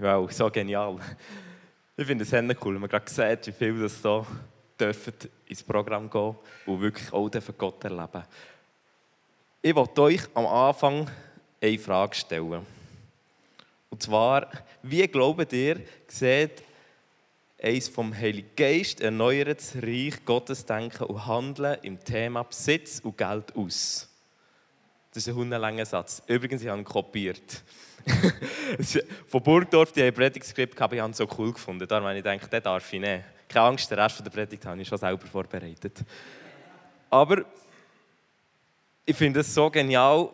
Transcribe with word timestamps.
Wow, 0.00 0.30
so 0.30 0.48
genial. 0.48 0.96
Ich 1.96 2.06
finde 2.06 2.22
es 2.22 2.30
sehr 2.30 2.44
cool, 2.64 2.74
wenn 2.74 2.82
man 2.82 2.88
gerade 2.88 3.10
sieht, 3.10 3.48
wie 3.48 3.52
viel 3.52 3.80
das 3.80 4.00
so 4.00 4.24
dürfen 4.78 5.12
ins 5.46 5.64
Programm 5.64 6.08
gehen 6.08 6.36
und 6.66 6.80
wirklich 6.80 7.12
auch 7.12 7.28
Gott 7.58 7.82
erleben 7.82 8.22
Ich 9.60 9.74
wollte 9.74 10.02
euch 10.02 10.20
am 10.34 10.46
Anfang 10.46 11.10
eine 11.60 11.78
Frage 11.80 12.14
stellen. 12.14 12.64
Und 13.90 14.00
zwar, 14.00 14.48
wie 14.84 15.08
glaubt 15.08 15.52
ihr, 15.52 15.80
sieht 16.06 16.62
eines 17.60 17.88
vom 17.88 18.14
Heiligen 18.14 18.54
Geist 18.54 19.00
erneuertes 19.00 19.74
Reich 19.82 20.24
Gottes 20.24 20.64
Denken 20.64 21.06
und 21.06 21.26
Handeln 21.26 21.76
im 21.82 21.98
Thema 22.04 22.44
Besitz 22.44 23.00
und 23.00 23.18
Geld 23.18 23.56
aus? 23.56 24.08
Das 25.18 25.26
ist 25.26 25.32
ein 25.32 25.36
hundelanger 25.36 25.84
Satz. 25.84 26.22
Übrigens, 26.28 26.62
ich 26.62 26.68
habe 26.68 26.80
ihn 26.80 26.84
kopiert. 26.84 27.64
Von 29.26 29.42
Burgdorf, 29.42 29.90
die 29.90 30.04
ein 30.04 30.14
Predigtskript 30.14 30.76
gehabt, 30.76 30.94
ich 30.94 31.00
habe 31.00 31.12
so 31.12 31.26
cool 31.36 31.52
gefunden. 31.52 31.88
Darum 31.88 32.06
habe 32.06 32.18
ich 32.18 32.22
gedacht, 32.22 32.52
den 32.52 32.62
darf 32.62 32.92
ich 32.92 33.00
nehmen. 33.00 33.24
Keine 33.48 33.66
Angst, 33.66 33.90
den 33.90 33.98
Rest 33.98 34.24
der 34.24 34.30
Predigt 34.30 34.64
habe 34.64 34.80
ich 34.80 34.86
schon 34.86 34.96
selber 34.96 35.26
vorbereitet. 35.26 36.04
Aber 37.10 37.44
ich 39.04 39.16
finde 39.16 39.40
es 39.40 39.52
so 39.52 39.68
genial, 39.68 40.28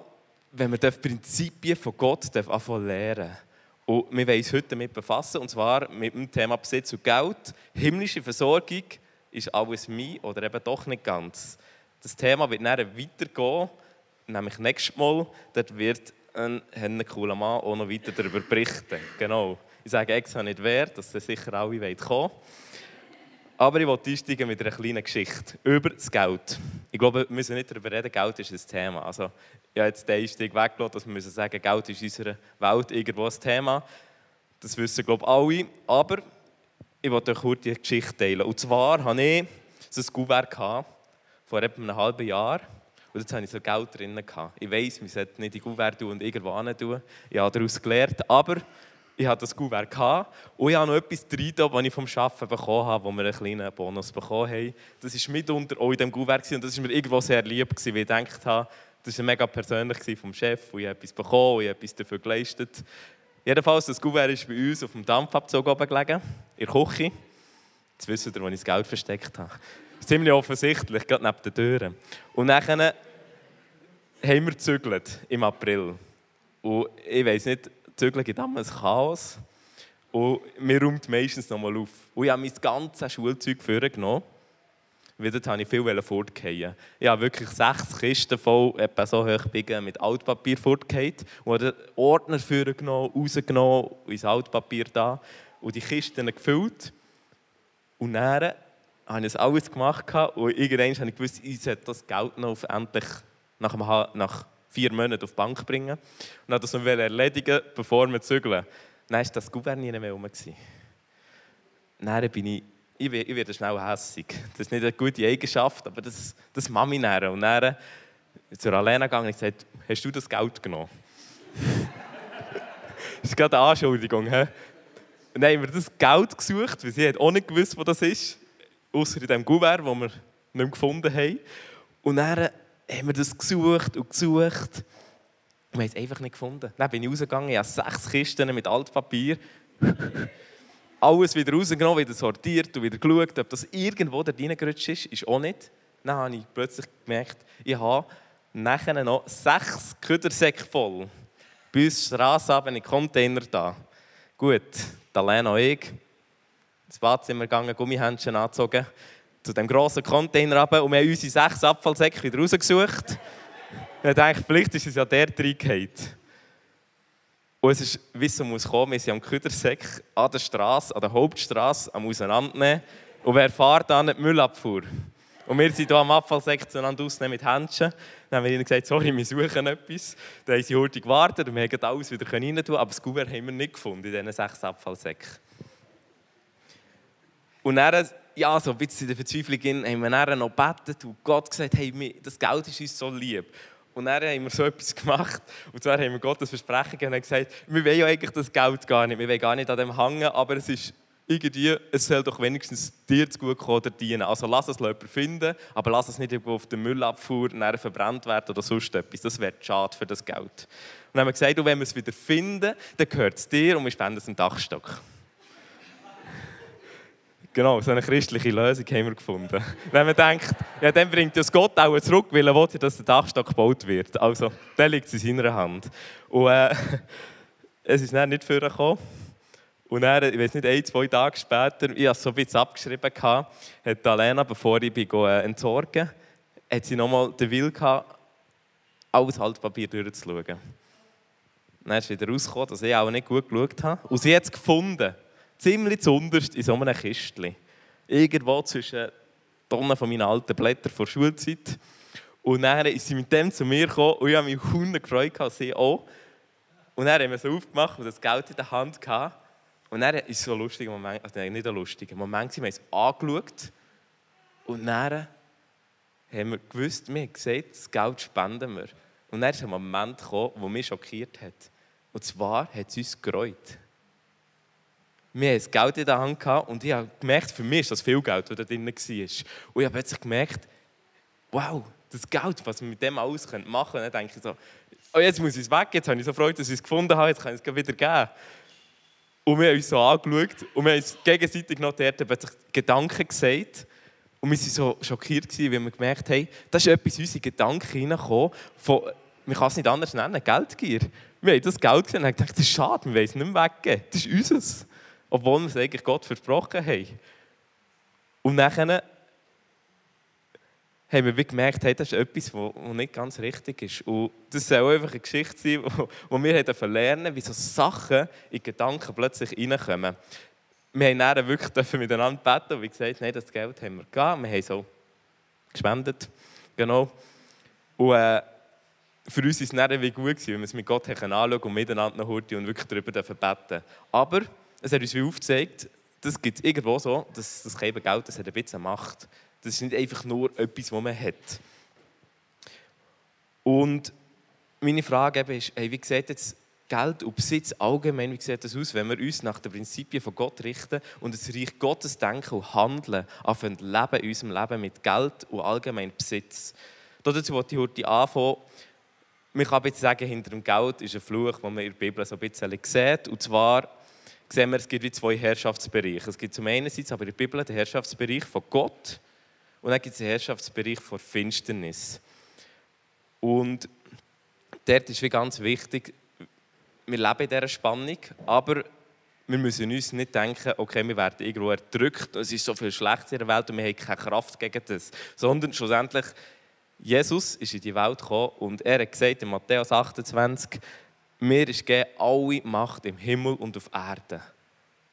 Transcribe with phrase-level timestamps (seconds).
[0.53, 3.39] wenn man die Prinzipien von Gott anfangen lernen
[3.87, 7.55] Und wir wollen uns heute damit befassen, und zwar mit dem Thema Besitz und Geld.
[7.73, 8.85] Himmlische Versorgung
[9.31, 11.57] ist alles mein oder eben doch nicht ganz.
[12.03, 13.71] Das Thema wird dann weitergehen,
[14.27, 15.27] nämlich nächstes Mal.
[15.53, 18.99] Dort wird ein cooler Mann auch noch weiter darüber berichten.
[19.19, 19.59] Genau.
[19.85, 22.31] Ich sage extra nicht wer, dass sie sicher alle kommen wollen.
[23.57, 26.59] Aber ich wollte einsteigen mit einer kleinen Geschichte über das Geld.
[26.91, 29.07] Ich glaube, wir müssen nicht darüber reden, Geld ist ein Thema.
[29.07, 29.31] Also,
[29.73, 32.91] ich habe jetzt den Einstieg weggelassen, dass wir müssen sagen, Geld ist in unserer Welt
[32.91, 33.85] irgendwo ein Thema.
[34.59, 35.67] Das wissen, glaube ich, alle.
[35.87, 36.23] Aber
[37.01, 38.43] ich wollte euch kurz die Geschichte teilen.
[38.43, 39.45] Und zwar hatte ich
[39.89, 42.61] so ein Kuvert vor etwa einem halben Jahr.
[43.15, 44.21] Und jetzt hatte ich so Geld drin.
[44.59, 47.01] Ich weiss, man sollte nicht in Kuvert tun und irgendwo hin tun.
[47.31, 48.29] Ich habe daraus gelernt.
[48.29, 48.57] Aber
[49.17, 52.49] ich hatte das Kuvert gehabt und ich habe noch etwas drin, das ich vom Arbeiten
[52.49, 54.75] bekommen habe, wo wir einen kleinen Bonus bekommen haben.
[55.01, 57.87] Das war mitunter auch in diesem Kuvert und das war mir irgendwo sehr lieb, weil
[57.87, 58.69] ich gedacht habe,
[59.05, 62.19] das war mega persönlich vom Chef und ich habe etwas bekommen und habe etwas dafür
[62.19, 62.83] geleistet.
[63.45, 66.21] Jedenfalls, das Kuvert ist bei uns auf dem Dampfabzug oben gelegen,
[66.57, 67.13] in der Küche.
[67.93, 69.53] Jetzt wisst ihr, wo ich das Geld versteckt habe.
[70.07, 71.95] Ziemlich offensichtlich, gerade neben den Türen.
[72.35, 72.95] Und dann haben
[74.23, 75.95] wir gezügelt im April.
[76.63, 79.39] Und ich weiß nicht, Zügeln gibt immer ein Chaos.
[80.11, 81.91] Und mir räumt meistens noch mal auf.
[82.15, 84.23] Und ich habe mein ganzes Schulzeug vorgenommen.
[85.17, 86.75] Dort wollte ich viel fortgehen.
[86.99, 91.17] Ich habe wirklich sechs Kisten voll, etwa so hoch biegen, mit Altpapier fortgehen.
[91.45, 95.21] Und habe den Ordner vorgenommen, rausgenommen, ins Altpapier da.
[95.61, 96.93] Und die Kisten gefüllt.
[97.99, 98.55] Und dann
[99.07, 100.13] habe ich alles gemacht.
[100.35, 103.05] Und irgendwann habe ich gewusst, ich sollte das Geld noch endlich
[103.59, 108.21] nach, nach vier Monate auf die Bank bringen und wollte das noch erledigen, bevor wir
[108.21, 108.67] zügeln.
[109.09, 110.27] Dann war das Gouverneur nicht mehr rum.
[112.01, 112.63] Dann bin ich,
[112.99, 114.27] ich werde schnell hässig.
[114.53, 117.29] Das ist nicht eine gute Eigenschaft, aber das, das mache ich dann.
[117.29, 117.77] Und dann
[118.59, 120.91] zur Alena gegangen und gesagt, hast du das Geld genommen?
[123.23, 124.27] das ist gerade eine Anschuldigung.
[124.27, 124.47] He?
[125.35, 128.39] Dann haben wir das Geld gesucht, weil sie hat auch nicht gewusst, wo das ist,
[128.95, 130.21] außer in dem Gouverneur, das wir nicht
[130.53, 131.39] mehr gefunden haben.
[132.03, 132.49] Und dann
[132.91, 134.85] haben wir das gesucht und gesucht.
[135.73, 136.73] Wir haben es einfach nicht gefunden.
[136.77, 139.39] Dann bin ich rausgegangen, ich habe sechs Kisten mit Altpapier.
[141.01, 145.07] Alles wieder rausgenommen, wieder sortiert und wieder geschaut, ob das irgendwo da reingerutscht ist.
[145.07, 145.71] Ist auch nicht.
[146.05, 148.07] Dann habe ich plötzlich gemerkt, ich habe
[148.53, 151.09] nachher noch sechs Küdersäcke voll.
[151.73, 153.77] Bei uns Straße einen Container da.
[154.37, 154.63] Gut,
[155.13, 155.93] da Lena und ich
[156.95, 158.87] ins Badzimmer gegangen, Gummihändchen angezogen
[159.43, 163.19] zu dem grossen Container runter und wir haben unsere sechs Abfallsäcke wieder rausgesucht.
[164.05, 165.89] ich dachte, vielleicht ist es ja der reingehauen.
[167.61, 171.01] Und es ist, wie es muss kommen, wir sind am Küdersäck an der Straße, an
[171.01, 172.81] der Hauptstraße, am Auseinandernehmen.
[173.25, 174.83] Und wer fährt dann die Müllabfuhr?
[175.47, 177.93] Und wir sind hier am Abfallsäck zueinander ausnehmen mit Händchen.
[178.31, 180.15] Dann haben wir ihnen gesagt, sorry, wir suchen etwas.
[180.45, 183.37] Dann haben sie heute gewartet und wir konnten alles wieder rein tun, aber das Gouverneur
[183.37, 185.29] haben wir nicht gefunden in diesen sechs Abfallsäcken.
[187.65, 191.17] Und dann ja, so ein bisschen in der Verzweiflung haben wir dann noch gebetet und
[191.25, 193.47] Gott gesagt, hey, das Geld ist uns so lieb.
[193.95, 195.43] Und dann haben wir so etwas gemacht.
[195.73, 198.53] Und zwar haben wir Gott das Versprechen gegeben und gesagt, wir wollen ja eigentlich das
[198.53, 199.19] Geld gar nicht.
[199.19, 200.93] Wir wollen gar nicht an dem hängen, aber es ist
[201.27, 204.23] irgendwie, es soll doch wenigstens dir zu gut kommen oder dienen.
[204.23, 208.27] Also lass es jemand finden, aber lass es nicht irgendwo auf der Müllabfuhr nachher verbrannt
[208.27, 209.23] werden oder sonst etwas.
[209.23, 210.41] Das wäre schade für das Geld.
[210.41, 213.85] Und dann haben wir gesagt, wenn wir es wieder finden, dann gehört es dir und
[213.85, 215.01] wir spenden es im Dachstock.
[217.55, 219.65] Genau, so eine christliche Lösung haben wir gefunden.
[219.93, 223.05] Wenn man denkt, ja, dann bringt das Gott auch zurück, weil er will, dass der
[223.05, 224.21] Dachstock gebaut wird.
[224.21, 225.89] Also, der liegt in seiner Hand.
[226.29, 226.75] Und äh,
[227.85, 228.99] es ist dann nicht vorgekommen.
[229.89, 234.07] Und dann, ich weiß nicht, ein, zwei Tage später, ich hatte so bisschen abgeschrieben, hat
[234.07, 236.11] Alena, bevor ich bin, äh, entsorgen
[236.69, 238.19] hat sie nochmal den Willen gehabt,
[239.13, 240.59] alles Haltpapier durchzuschauen.
[241.85, 244.09] Dann ist wieder rausgekommen, dass ich auch nicht gut geschaut habe.
[244.09, 245.15] Und sie hat es gefunden
[245.65, 247.57] ziemlich zunderst in so einem Kistchen.
[248.07, 249.11] Irgendwo zwischen
[249.67, 251.79] Tonnen von meinen alten Blättern vor Schulzeit.
[252.43, 255.33] Und dann ist sie mit dem zu mir gekommen und ich habe mich hundert gefreut,
[255.53, 256.07] sie auch.
[256.95, 259.41] Und dann haben wir es aufgemacht und das Geld in der Hand gehabt.
[259.89, 262.69] Und dann ist so ein lustiger Moment, also nein, nicht ein lustiger Moment, wir haben
[262.69, 263.73] es angeschaut
[264.67, 265.29] und dann
[266.31, 268.89] haben wir gewusst, wir haben gesagt, das Geld spenden wir.
[269.31, 271.71] Und dann ist ein Moment gekommen, der mich schockiert hat.
[272.13, 273.79] Und zwar hat es uns gereut.
[275.37, 277.91] Wir haben das Geld in der Hand gehabt und ich habe gemerkt, für mich ist
[277.91, 278.93] das viel Geld, das da drin war.
[278.93, 280.69] Und ich habe plötzlich gemerkt,
[281.51, 284.13] wow, das Geld, was wir mit dem alles machen können.
[284.13, 284.57] Dann denke ich so,
[285.13, 287.17] oh, jetzt muss ich es weg, jetzt habe ich so Freude, dass ich es gefunden
[287.17, 288.31] habe, jetzt kann ich es wieder geben.
[289.43, 293.87] Und wir haben uns so angeschaut und wir haben uns gegenseitig noch dort Gedanken gesagt.
[294.41, 297.99] Und wir waren so schockiert, weil wir gemerkt haben, da ist etwas in unsere Gedanken
[297.99, 299.03] hineingekommen, von,
[299.47, 301.01] man kann es nicht anders nennen, Geldgier.
[301.43, 303.53] Wir haben das Geld gesehen und haben gedacht, das ist schade, wir wollen es nicht
[303.53, 304.05] mehr weggeben.
[304.13, 304.87] Das ist unseres.
[305.35, 307.09] Obwohl wir es eigentlich Gott versprochen haben.
[308.43, 309.01] Und dann
[311.09, 314.03] haben wir gemerkt, hey, das ist etwas, was nicht ganz richtig ist.
[314.03, 315.83] Und das soll einfach eine Geschichte sein,
[316.29, 320.15] wo wir lernen wie so Sachen in Gedanken plötzlich reinkommen.
[320.93, 324.45] Wir haben dann wirklich miteinander beten und wie gesagt, nein, das Geld haben wir gegeben.
[324.45, 324.87] Wir haben so
[325.73, 326.29] gespendet.
[326.77, 327.11] Genau.
[327.97, 328.41] Und äh,
[329.27, 332.29] für uns war es wie gut, wenn wir es mit Gott anschauen und miteinander noch
[332.29, 333.83] und wirklich darüber beten
[334.13, 334.43] Aber
[334.85, 335.89] es hat uns wie aufgezeigt,
[336.21, 339.29] das gibt es irgendwo so, dass das Geld das hat ein bisschen Macht.
[339.63, 341.35] Das ist nicht einfach nur etwas, was man hat.
[343.63, 344.13] Und
[344.81, 348.93] meine Frage ist, hey, wie sieht jetzt Geld und Besitz allgemein, wie sieht das aus,
[348.93, 352.75] wenn wir uns nach den Prinzipien von Gott richten und das Reich Gottes denken und
[352.75, 356.75] handeln, anfangen leben in unserem Leben mit Geld und allgemein Besitz.
[357.23, 358.57] Dazu wollte ich heute anfangen.
[359.55, 362.27] Man kann jetzt sagen, hinter dem Geld ist ein Fluch, den man in der Bibel
[362.27, 363.29] so ein bisschen sieht.
[363.29, 363.89] Und zwar
[364.49, 366.31] sehen wir, es gibt wie zwei Herrschaftsbereiche.
[366.31, 369.21] Es gibt zum einen aber in der Bibel den Herrschaftsbereich von Gott
[369.81, 372.21] und dann gibt es den Herrschaftsbereich von Finsternis.
[373.41, 373.89] Und
[374.87, 376.15] dort ist wie ganz wichtig,
[377.07, 378.85] wir leben in dieser Spannung, aber
[379.47, 383.33] wir müssen uns nicht denken, okay, wir werden irgendwo erdrückt, es ist so viel Schlechtes
[383.33, 385.11] in der Welt und wir haben keine Kraft gegen das.
[385.37, 386.25] Sondern schlussendlich,
[386.99, 390.81] Jesus ist in die Welt gekommen und er hat gesagt in Matthäus 28,
[391.41, 394.43] mir ist gegeben alle Macht im Himmel und auf Erden.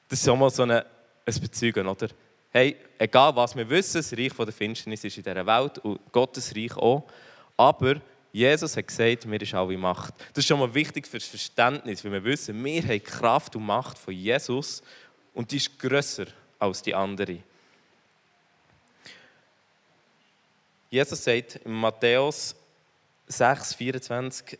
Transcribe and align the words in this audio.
Das 0.07 0.19
ist 0.19 0.25
schon 0.25 0.39
mal 0.39 0.49
so 0.49 0.63
ein 0.63 0.83
Bezeugen, 1.25 1.87
oder? 1.87 2.09
hey, 2.51 2.75
egal 2.99 3.35
was 3.35 3.55
wir 3.55 3.67
wissen, 3.69 3.97
das 3.97 4.13
Reich 4.13 4.33
der 4.33 4.51
Finsternis 4.51 5.03
ist 5.03 5.17
in 5.17 5.23
dieser 5.23 5.45
Welt 5.45 5.77
und 5.79 5.99
Gottes 6.11 6.53
Reich 6.55 6.75
auch. 6.75 7.03
Aber 7.57 8.01
Jesus 8.31 8.75
hat 8.75 8.87
gesagt, 8.87 9.25
mir 9.25 9.41
ist 9.41 9.53
alle 9.53 9.77
Macht. 9.77 10.13
Das 10.33 10.43
ist 10.43 10.47
schon 10.47 10.59
mal 10.59 10.73
wichtig 10.73 11.07
für 11.07 11.17
das 11.17 11.27
Verständnis, 11.27 12.03
weil 12.03 12.11
wir 12.11 12.23
wissen, 12.23 12.63
wir 12.63 12.83
haben 12.83 13.03
Kraft 13.03 13.55
und 13.55 13.65
Macht 13.65 13.97
von 13.97 14.13
Jesus 14.13 14.83
und 15.33 15.51
die 15.51 15.57
ist 15.57 15.79
grösser 15.79 16.27
als 16.59 16.81
die 16.81 16.93
andere. 16.93 17.37
Jesus 20.89 21.23
sagt 21.23 21.55
in 21.55 21.71
Matthäus 21.71 22.53
6, 23.27 23.75
24, 23.75 24.59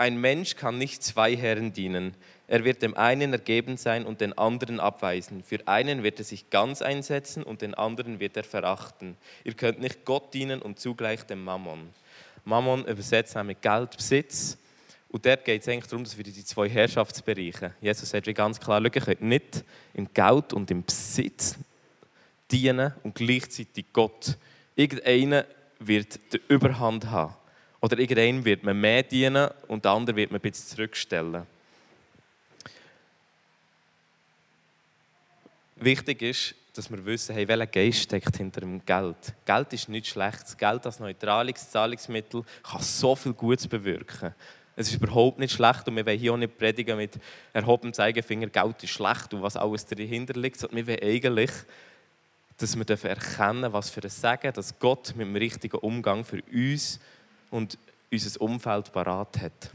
ein 0.00 0.18
Mensch 0.18 0.56
kann 0.56 0.78
nicht 0.78 1.02
zwei 1.04 1.36
Herren 1.36 1.74
dienen. 1.74 2.14
Er 2.48 2.64
wird 2.64 2.80
dem 2.80 2.96
einen 2.96 3.34
ergeben 3.34 3.76
sein 3.76 4.06
und 4.06 4.22
den 4.22 4.36
anderen 4.36 4.80
abweisen. 4.80 5.44
Für 5.44 5.58
einen 5.68 6.02
wird 6.02 6.18
er 6.18 6.24
sich 6.24 6.48
ganz 6.48 6.80
einsetzen 6.80 7.42
und 7.42 7.60
den 7.60 7.74
anderen 7.74 8.18
wird 8.18 8.34
er 8.36 8.44
verachten. 8.44 9.16
Ihr 9.44 9.52
könnt 9.52 9.78
nicht 9.78 10.06
Gott 10.06 10.32
dienen 10.32 10.62
und 10.62 10.80
zugleich 10.80 11.22
dem 11.24 11.44
Mammon. 11.44 11.90
Mammon 12.46 12.86
übersetzt 12.86 13.36
mit 13.44 13.60
Geld, 13.60 13.94
Besitz. 13.94 14.56
Und 15.10 15.26
dort 15.26 15.44
geht 15.44 15.60
es 15.60 15.68
eigentlich 15.68 15.90
darum, 15.90 16.04
dass 16.04 16.16
wir 16.16 16.24
die 16.24 16.44
zwei 16.44 16.68
Herrschaftsbereiche. 16.68 17.74
Jesus 17.82 18.08
sagt 18.08 18.26
wie 18.26 18.32
ganz 18.32 18.58
klar, 18.58 18.82
ihr 18.82 18.90
könnt 18.90 19.20
nicht 19.20 19.64
im 19.92 20.08
Geld 20.14 20.54
und 20.54 20.70
im 20.70 20.82
Besitz 20.82 21.56
dienen 22.50 22.94
und 23.02 23.16
gleichzeitig 23.16 23.84
Gott. 23.92 24.38
Irgendeiner 24.74 25.44
wird 25.78 26.18
die 26.32 26.40
Überhand 26.48 27.10
haben. 27.10 27.34
Oder 27.80 27.98
irgendeinem 27.98 28.44
wird 28.44 28.62
man 28.62 28.78
mehr 28.78 29.02
dienen 29.02 29.48
und 29.68 29.84
der 29.84 29.92
andere 29.92 30.16
wird 30.16 30.30
man 30.30 30.38
ein 30.38 30.42
bisschen 30.42 30.76
zurückstellen. 30.76 31.46
Wichtig 35.76 36.20
ist, 36.20 36.54
dass 36.74 36.90
wir 36.90 37.04
wissen, 37.04 37.34
hey, 37.34 37.48
welcher 37.48 37.66
Geist 37.66 38.02
steckt 38.02 38.36
hinter 38.36 38.60
dem 38.60 38.84
Geld. 38.84 39.34
Geld 39.46 39.72
ist 39.72 39.88
nicht 39.88 40.06
schlecht. 40.06 40.42
Das 40.42 40.56
Geld 40.56 40.84
als 40.84 41.00
neutrales 41.00 41.70
Zahlungsmittel 41.70 42.44
kann 42.62 42.82
so 42.82 43.16
viel 43.16 43.32
Gutes 43.32 43.66
bewirken. 43.66 44.34
Es 44.76 44.88
ist 44.88 45.02
überhaupt 45.02 45.38
nicht 45.38 45.52
schlecht 45.52 45.88
und 45.88 45.96
wir 45.96 46.06
wollen 46.06 46.18
hier 46.18 46.32
auch 46.32 46.36
nicht 46.36 46.56
predigen 46.56 46.96
mit 46.96 47.18
erhobenem 47.52 47.92
Zeigefinger, 47.92 48.46
Geld 48.46 48.82
ist 48.82 48.90
schlecht 48.90 49.34
und 49.34 49.42
was 49.42 49.56
alles 49.56 49.84
dahinter 49.84 50.34
liegt, 50.34 50.60
sondern 50.60 50.86
wir 50.86 50.86
wollen 50.86 51.02
eigentlich, 51.02 51.50
dass 52.56 52.76
wir 52.76 53.10
erkennen 53.10 53.72
was 53.72 53.90
für 53.90 54.02
ein 54.02 54.10
Sagen, 54.10 54.52
dass 54.52 54.78
Gott 54.78 55.14
mit 55.16 55.26
dem 55.26 55.36
richtigen 55.36 55.78
Umgang 55.78 56.24
für 56.24 56.42
uns 56.52 57.00
und 57.50 57.78
unser 58.10 58.40
Umfeld 58.40 58.92
parat 58.92 59.40
hat. 59.40 59.70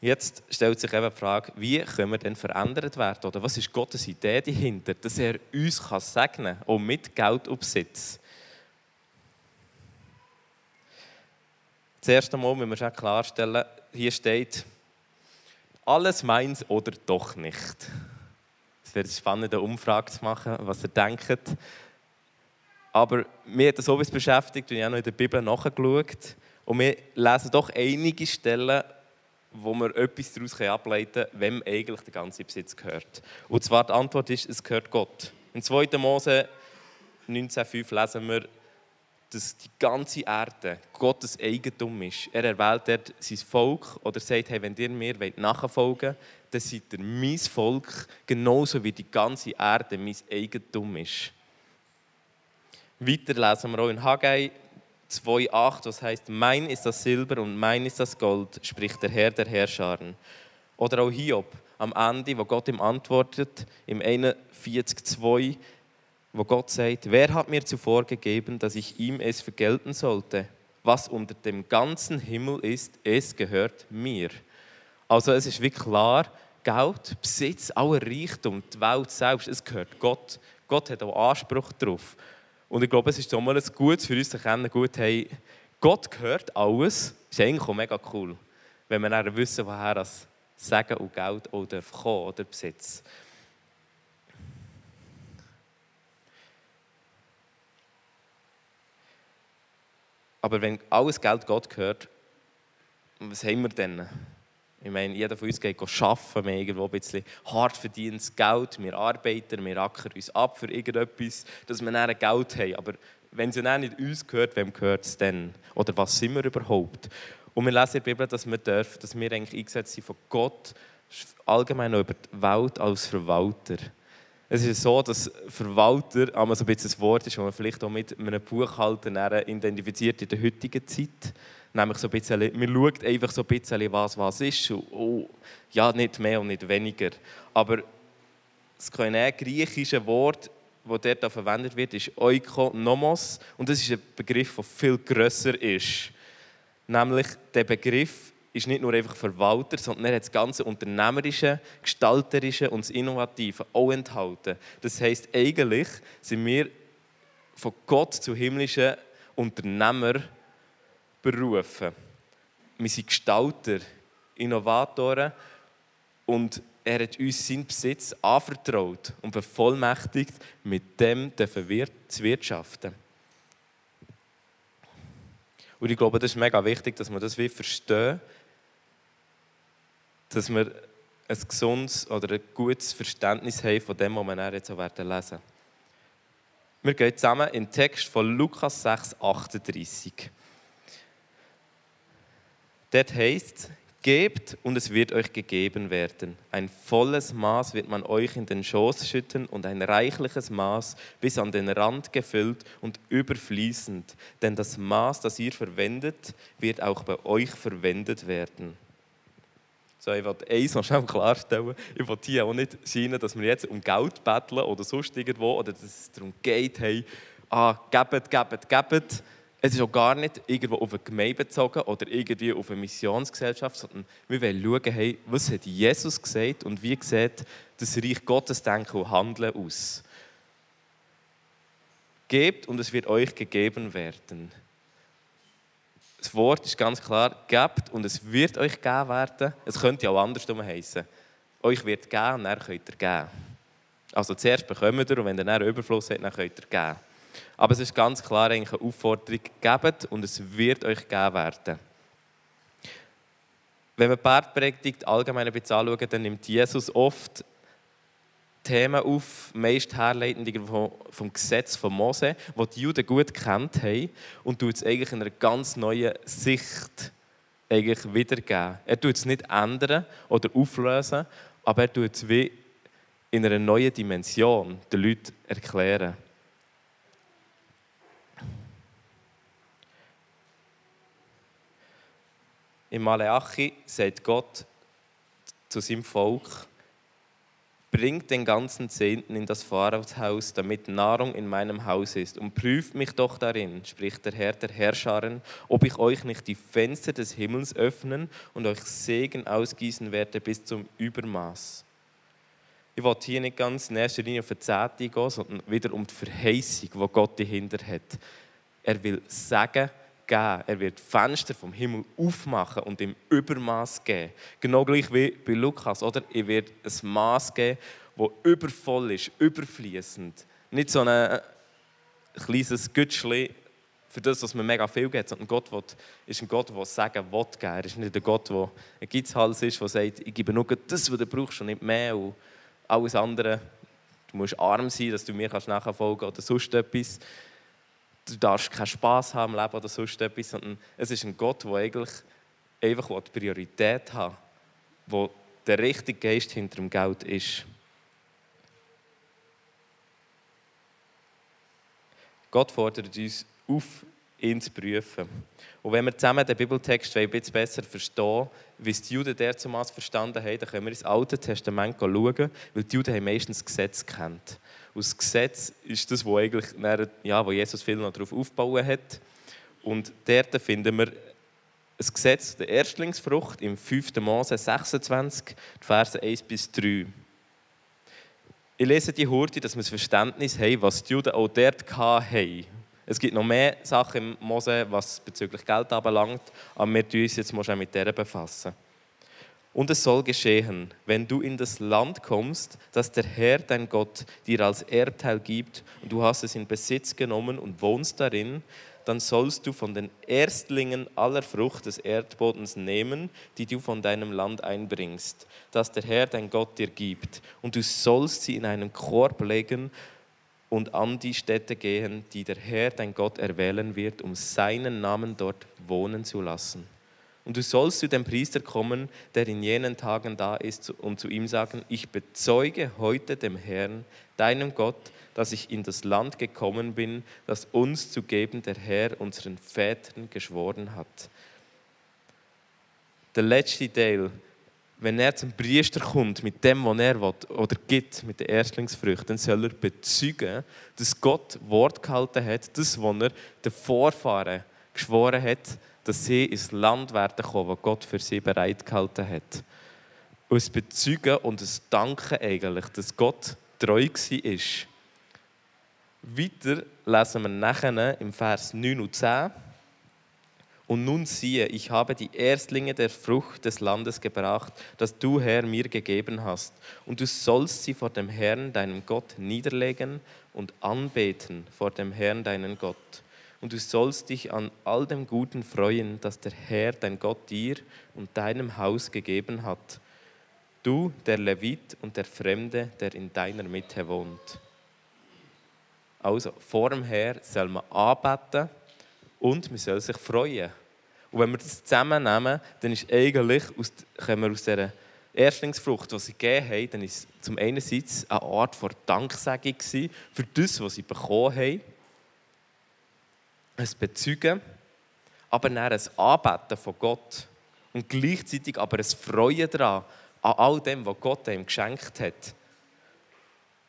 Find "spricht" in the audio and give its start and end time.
58.62-59.02, 293.84-294.24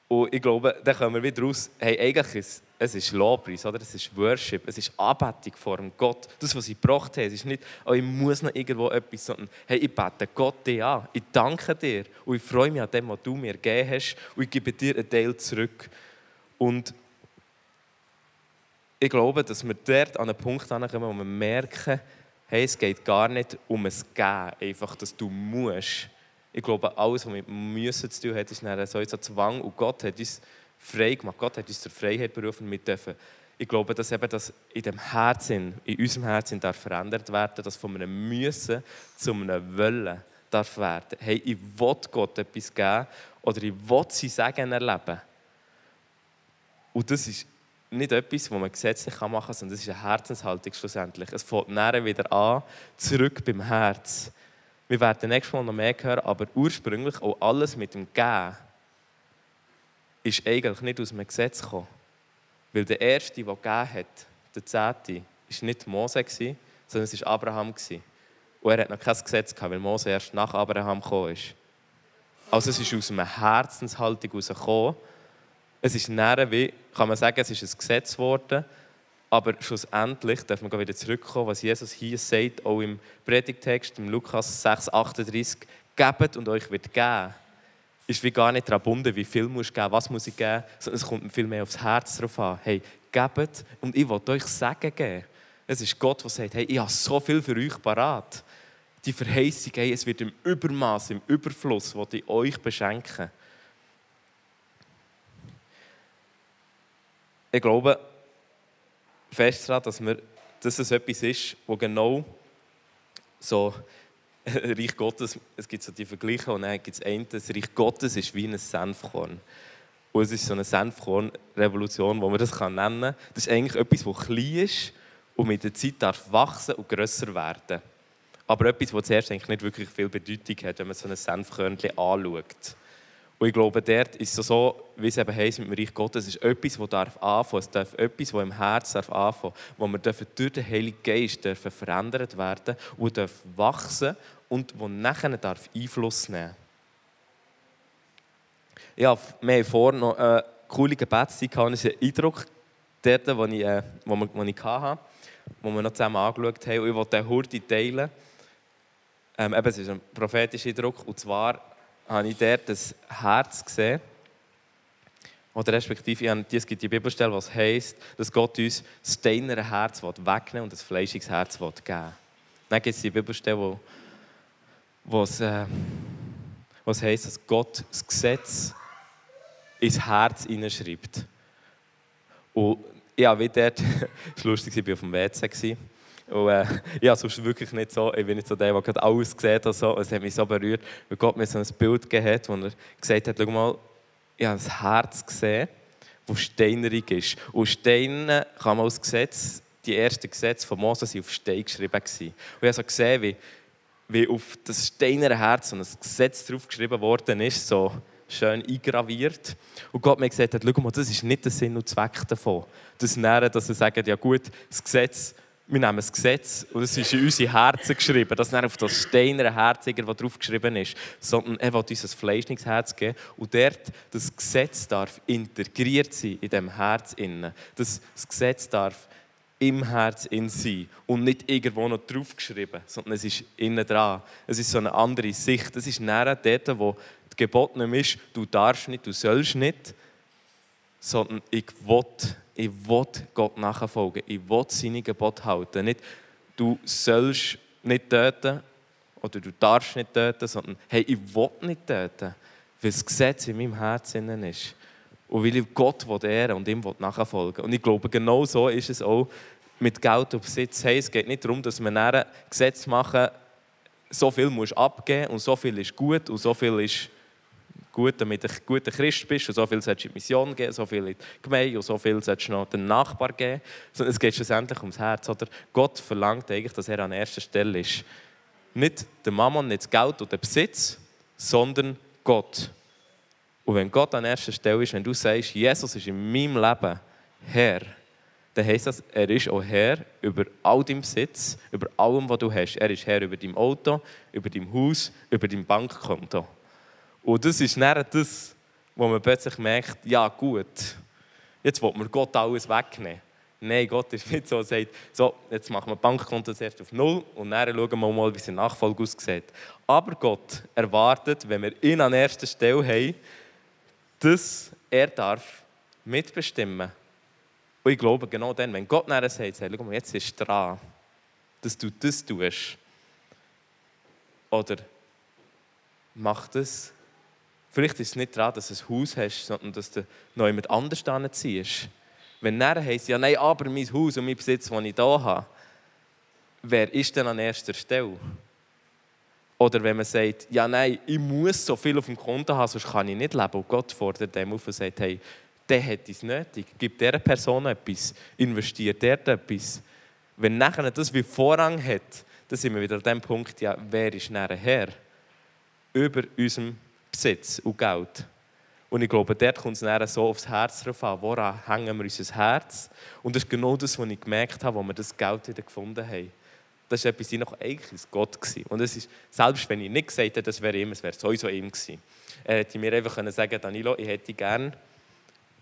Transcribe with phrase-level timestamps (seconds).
[0.07, 3.81] Und ich glaube, da kommen wir wieder raus, hey, eigentlich ist es ist Lobpreis, oder?
[3.81, 6.27] es ist Worship, es ist Anbetung vor dem Gott.
[6.39, 9.49] Das, was ich gebracht habe, es ist nicht, oh, ich muss noch irgendwo etwas, sondern
[9.67, 13.07] hey, ich bete Gott dir an, ich danke dir und ich freue mich an dem,
[13.09, 15.89] was du mir gegeben hast und ich gebe dir einen Teil zurück.
[16.57, 16.93] Und
[18.99, 21.99] ich glaube, dass wir dort an einen Punkt ankommen, wo wir merken,
[22.47, 26.09] hey, es geht gar nicht um es Geben, einfach, dass du musst.
[26.51, 29.61] Ich glaube, alles, was mit Müssen zu tun hat, ist so ein Zwang.
[29.61, 30.39] Und Gott hat uns
[30.83, 31.37] frei gemacht.
[31.37, 32.69] Gott hat uns zur Freiheit berufen.
[32.69, 33.15] Wir dürfen
[33.57, 37.75] ich glaube, dass eben das in dem Herzen, in unserem Herzen darf verändert werden, dass
[37.75, 38.83] von einem Müssen
[39.15, 41.17] zu einem Wollen darf werden.
[41.19, 43.07] Hey, ich will Gott etwas geben
[43.41, 45.21] oder ich will sein Segen erleben.
[46.93, 47.47] Und das ist
[47.89, 51.31] nicht etwas, was man gesetzlich machen kann, sondern es ist eine Herzenshaltung schlussendlich.
[51.31, 52.63] Es fängt näher wieder an,
[52.97, 54.31] zurück beim Herz.
[54.87, 58.55] Wir werden nächstes Mal noch mehr hören, aber ursprünglich auch alles mit dem Gehen
[60.23, 61.87] ist eigentlich nicht aus dem Gesetz gekommen.
[62.71, 66.25] Weil der Erste, der gegeben hat, der Zehnte, war nicht Mose,
[66.87, 67.73] sondern es war Abraham.
[68.61, 71.53] Und er hat noch kein Gesetz gehabt, weil Mose erst nach Abraham gekommen ist.
[72.49, 74.95] Also es ist aus einer Herzenshaltung herausgekommen,
[75.81, 78.63] es ist näher wie, kann man sagen, es ist ein Gesetz geworden,
[79.29, 84.61] aber schlussendlich darf man wieder zurückkommen, was Jesus hier sagt, auch im Predigtext, im Lukas
[84.61, 85.57] 6, 38,
[85.95, 87.33] gebt und euch wird geben.
[88.05, 90.63] Ist wie gar nicht daran gebunden, wie viel muss ich geben, was muss ich geben,
[90.79, 92.59] sondern es kommt viel mehr aufs Herz drauf an.
[92.63, 95.23] Hey, gebt und ich will euch Segen geben.
[95.65, 98.43] Es ist Gott, der sagt, hey, ich habe so viel für euch parat.
[99.05, 103.29] Die Verheißung, hey, es wird im Übermaß, im Überfluss, was ich euch beschenken.
[107.53, 107.99] ich glaube
[109.31, 110.17] fest daran, dass, wir,
[110.59, 112.25] dass es etwas ist, wo genau
[113.39, 113.73] so
[114.45, 118.17] Reich Gottes, es gibt so die Vergleiche und dann gibt es einen, das Reich Gottes
[118.17, 119.39] ist wie ein Senfkorn.
[120.11, 123.15] Und es ist so eine Senfkorn-Revolution, wo man das nennen kann.
[123.33, 124.93] Das ist eigentlich etwas, das klein ist
[125.35, 127.81] und mit der Zeit darf wachsen und grösser werden.
[128.45, 131.97] Aber etwas, das zuerst eigentlich nicht wirklich viel Bedeutung hat, wenn man so ein Senfkörnchen
[131.97, 132.75] anschaut.
[133.39, 136.27] Und ich glaube, dort ist es so, wie es eben heisst mit dem Reich Gottes,
[136.27, 137.59] es ist etwas, das darf anfangen.
[137.59, 139.53] Es darf etwas, das im Herzen darf anfangen.
[139.77, 144.15] Wo wir dürfen durch den Heiligen Geist dürfen verändert werden und dürfen wachsen
[144.49, 146.55] und wo nachher darf Einfluss nehmen
[148.95, 151.73] Ja, wir haben vorhin noch eine coole Gebetszeit gehabt.
[151.73, 152.45] Das ist ein Eindruck
[153.05, 155.01] wo ich, äh, wo, wo ich hatte.
[155.61, 156.79] die wir noch zusammen angeschaut haben.
[156.79, 158.09] Und ich wollte den Hurti teilen.
[159.37, 161.05] Ähm, eben, es ist ein prophetischer Eindruck.
[161.07, 161.72] Und zwar
[162.07, 164.01] habe ich dort das Herz gesehen.
[165.53, 170.63] Oder respektive, es gibt die Bibelstelle, was heisst, dass Gott uns das steinere Herz wegnehmen
[170.63, 172.13] und das fleischiges Herz geben will.
[172.69, 173.79] Dann gibt es die Bibelstelle, wo,
[175.03, 175.65] wo es, äh,
[176.83, 178.73] was heisst, dass Gott das Gesetz
[179.79, 181.25] ins Herz hineinschreibt.
[182.53, 182.83] Und
[183.15, 183.79] ja, wie dort,
[184.35, 185.77] es war lustig, ich war auf dem WC.
[186.29, 186.65] Und äh,
[187.01, 189.63] ja, sonst wirklich nicht so, ich bin nicht so der, der gerade alles sieht.
[189.73, 189.97] So.
[189.97, 192.71] Es hat mich so berührt, weil Gott mir so ein Bild gegeben hat, wo er
[192.99, 193.75] gesagt hat, schau mal,
[194.37, 195.67] ich habe ein Herz gesehen,
[196.25, 197.37] das steinerig ist.
[197.51, 201.99] Und Steine kann man als Gesetz, die ersten Gesetze von Moses sind auf Stein geschrieben.
[201.99, 202.27] Gewesen.
[202.27, 203.35] Und ich habe so gesehen, wie,
[204.07, 207.91] wie auf das steinere Herz so ein Gesetz drauf geschrieben worden ist, so
[208.27, 209.55] schön eingraviert.
[209.91, 212.63] Und Gott mir gesagt hat, schau mal, das ist nicht der Sinn und Zweck davon.
[212.97, 216.97] Das Nähren, dass er sagt, ja gut, das Gesetz wir nehmen das Gesetz und es
[216.97, 218.35] ist in unsere Herzen geschrieben.
[218.35, 222.17] Das nicht auf das steinere Herz, das drauf geschrieben ist, sondern er will uns ein
[222.17, 223.79] fleischliches Herz geben und dort
[224.11, 227.15] das Gesetz darf integriert sein in dem Herz.
[227.75, 229.07] Das, Gesetz darf
[229.57, 234.21] im Herz in sein und nicht irgendwo noch drauf geschrieben, sondern es ist innen dran.
[234.45, 235.73] Es ist so eine andere Sicht.
[235.77, 236.97] Es ist näher dort, wo
[237.29, 239.93] das Gebot nicht ist, du darfst nicht, du sollst nicht,
[240.99, 242.05] sondern ich will
[242.55, 244.23] ich will Gott nachfolgen.
[244.25, 245.85] Ich will seine Gebote halten.
[245.85, 246.01] Nicht,
[246.55, 248.61] du sollst nicht töten
[249.21, 252.35] oder du darfst nicht töten, sondern hey, ich will nicht töten,
[252.81, 254.75] weil das Gesetz in meinem Herzen ist.
[255.27, 259.01] Und weil ich Gott ehren und ihm nachfolgen Und ich glaube, genau so ist es
[259.01, 259.27] auch
[259.79, 260.83] mit Geld und Besitz.
[260.83, 263.29] Hey, es geht nicht darum, dass wir ein Gesetz machen,
[264.11, 267.09] so viel musst du abgeben und so viel ist gut und so viel ist
[267.93, 270.55] gut, damit du ein guter Christ bist und so viel sollst du in die Mission
[270.55, 273.61] geben, so viel in die Gemeinde und so viel sollst du noch den Nachbar geben.
[273.93, 275.29] Sondern es geht schlussendlich ums Herz.
[275.29, 275.47] Oder?
[275.71, 278.03] Gott verlangt eigentlich, dass er an erster Stelle ist.
[278.73, 280.99] Nicht der Mammon, nicht das Geld oder der Besitz,
[281.37, 282.71] sondern Gott.
[283.63, 286.99] Und wenn Gott an erster Stelle ist, wenn du sagst, Jesus ist in meinem Leben
[287.45, 287.81] Herr,
[288.55, 292.51] dann heisst das, er ist auch Herr über all deinem Besitz, über allem, was du
[292.51, 292.75] hast.
[292.77, 294.01] Er ist Herr über dein Auto,
[294.31, 296.47] über dein Haus, über dein Bankkonto.
[297.23, 298.55] Und das ist dann das,
[298.95, 300.97] wo man plötzlich merkt, ja gut,
[301.63, 303.21] jetzt will man Gott alles wegnehmen.
[303.61, 307.49] Nein, Gott ist nicht so, sagt, so, jetzt machen wir Bankkonto zuerst auf Null und
[307.49, 309.45] dann schauen wir mal, wie sein Nachfolge aussieht.
[309.87, 313.15] Aber Gott erwartet, wenn wir ihn an erster Stelle haben,
[314.19, 315.63] dass er darf
[316.03, 316.91] mitbestimmen
[317.85, 320.77] Und ich glaube, genau dann, wenn Gott nachher sagt, sagt schau mal, jetzt ist dran,
[321.61, 322.77] dass du das tust.
[324.49, 324.75] Oder
[326.15, 326.93] mach das
[327.73, 330.05] Vielleicht ist es nicht daran, dass du ein Haus hast, sondern dass du
[330.35, 331.89] noch jemand anders ziehst.
[332.39, 335.45] Wenn nachher heisst, ja nein, aber mein Haus und mein Besitz, den ich hier habe,
[336.61, 338.15] wer ist denn an erster Stelle?
[339.57, 342.91] Oder wenn man sagt, ja nein, ich muss so viel auf dem Konto haben, sonst
[342.91, 343.53] kann ich nicht leben.
[343.53, 345.19] Und Gott fordert dem auf und sagt, hey,
[345.67, 346.67] der hat es nötig.
[346.77, 349.81] Gib dieser Person etwas, investiert dort etwas.
[350.37, 354.13] Wenn nachher das wie Vorrang hat, dann sind wir wieder an dem Punkt, ja, wer
[354.13, 354.89] ist nachher Herr?
[355.91, 356.77] Über unserem
[357.13, 358.25] Besitz und Geld.
[358.89, 362.03] Und ich glaube, dort kommt es dann so aufs Herz drauf an, woran hängen wir
[362.03, 362.89] unser Herz.
[363.23, 366.05] Und das ist genau das, was ich gemerkt habe, wo wir das Geld wieder gefunden
[366.05, 366.31] haben.
[366.89, 368.39] Das war etwas, noch eigentlich Gott.
[368.39, 368.65] Gewesen.
[368.69, 371.47] Und es ist, selbst wenn ich nicht gesagt hätte, das wäre ihm, es wäre sowieso
[371.47, 372.01] ihm gewesen.
[372.43, 374.75] Er hätte mir einfach können sagen Danilo, ich hätte gern.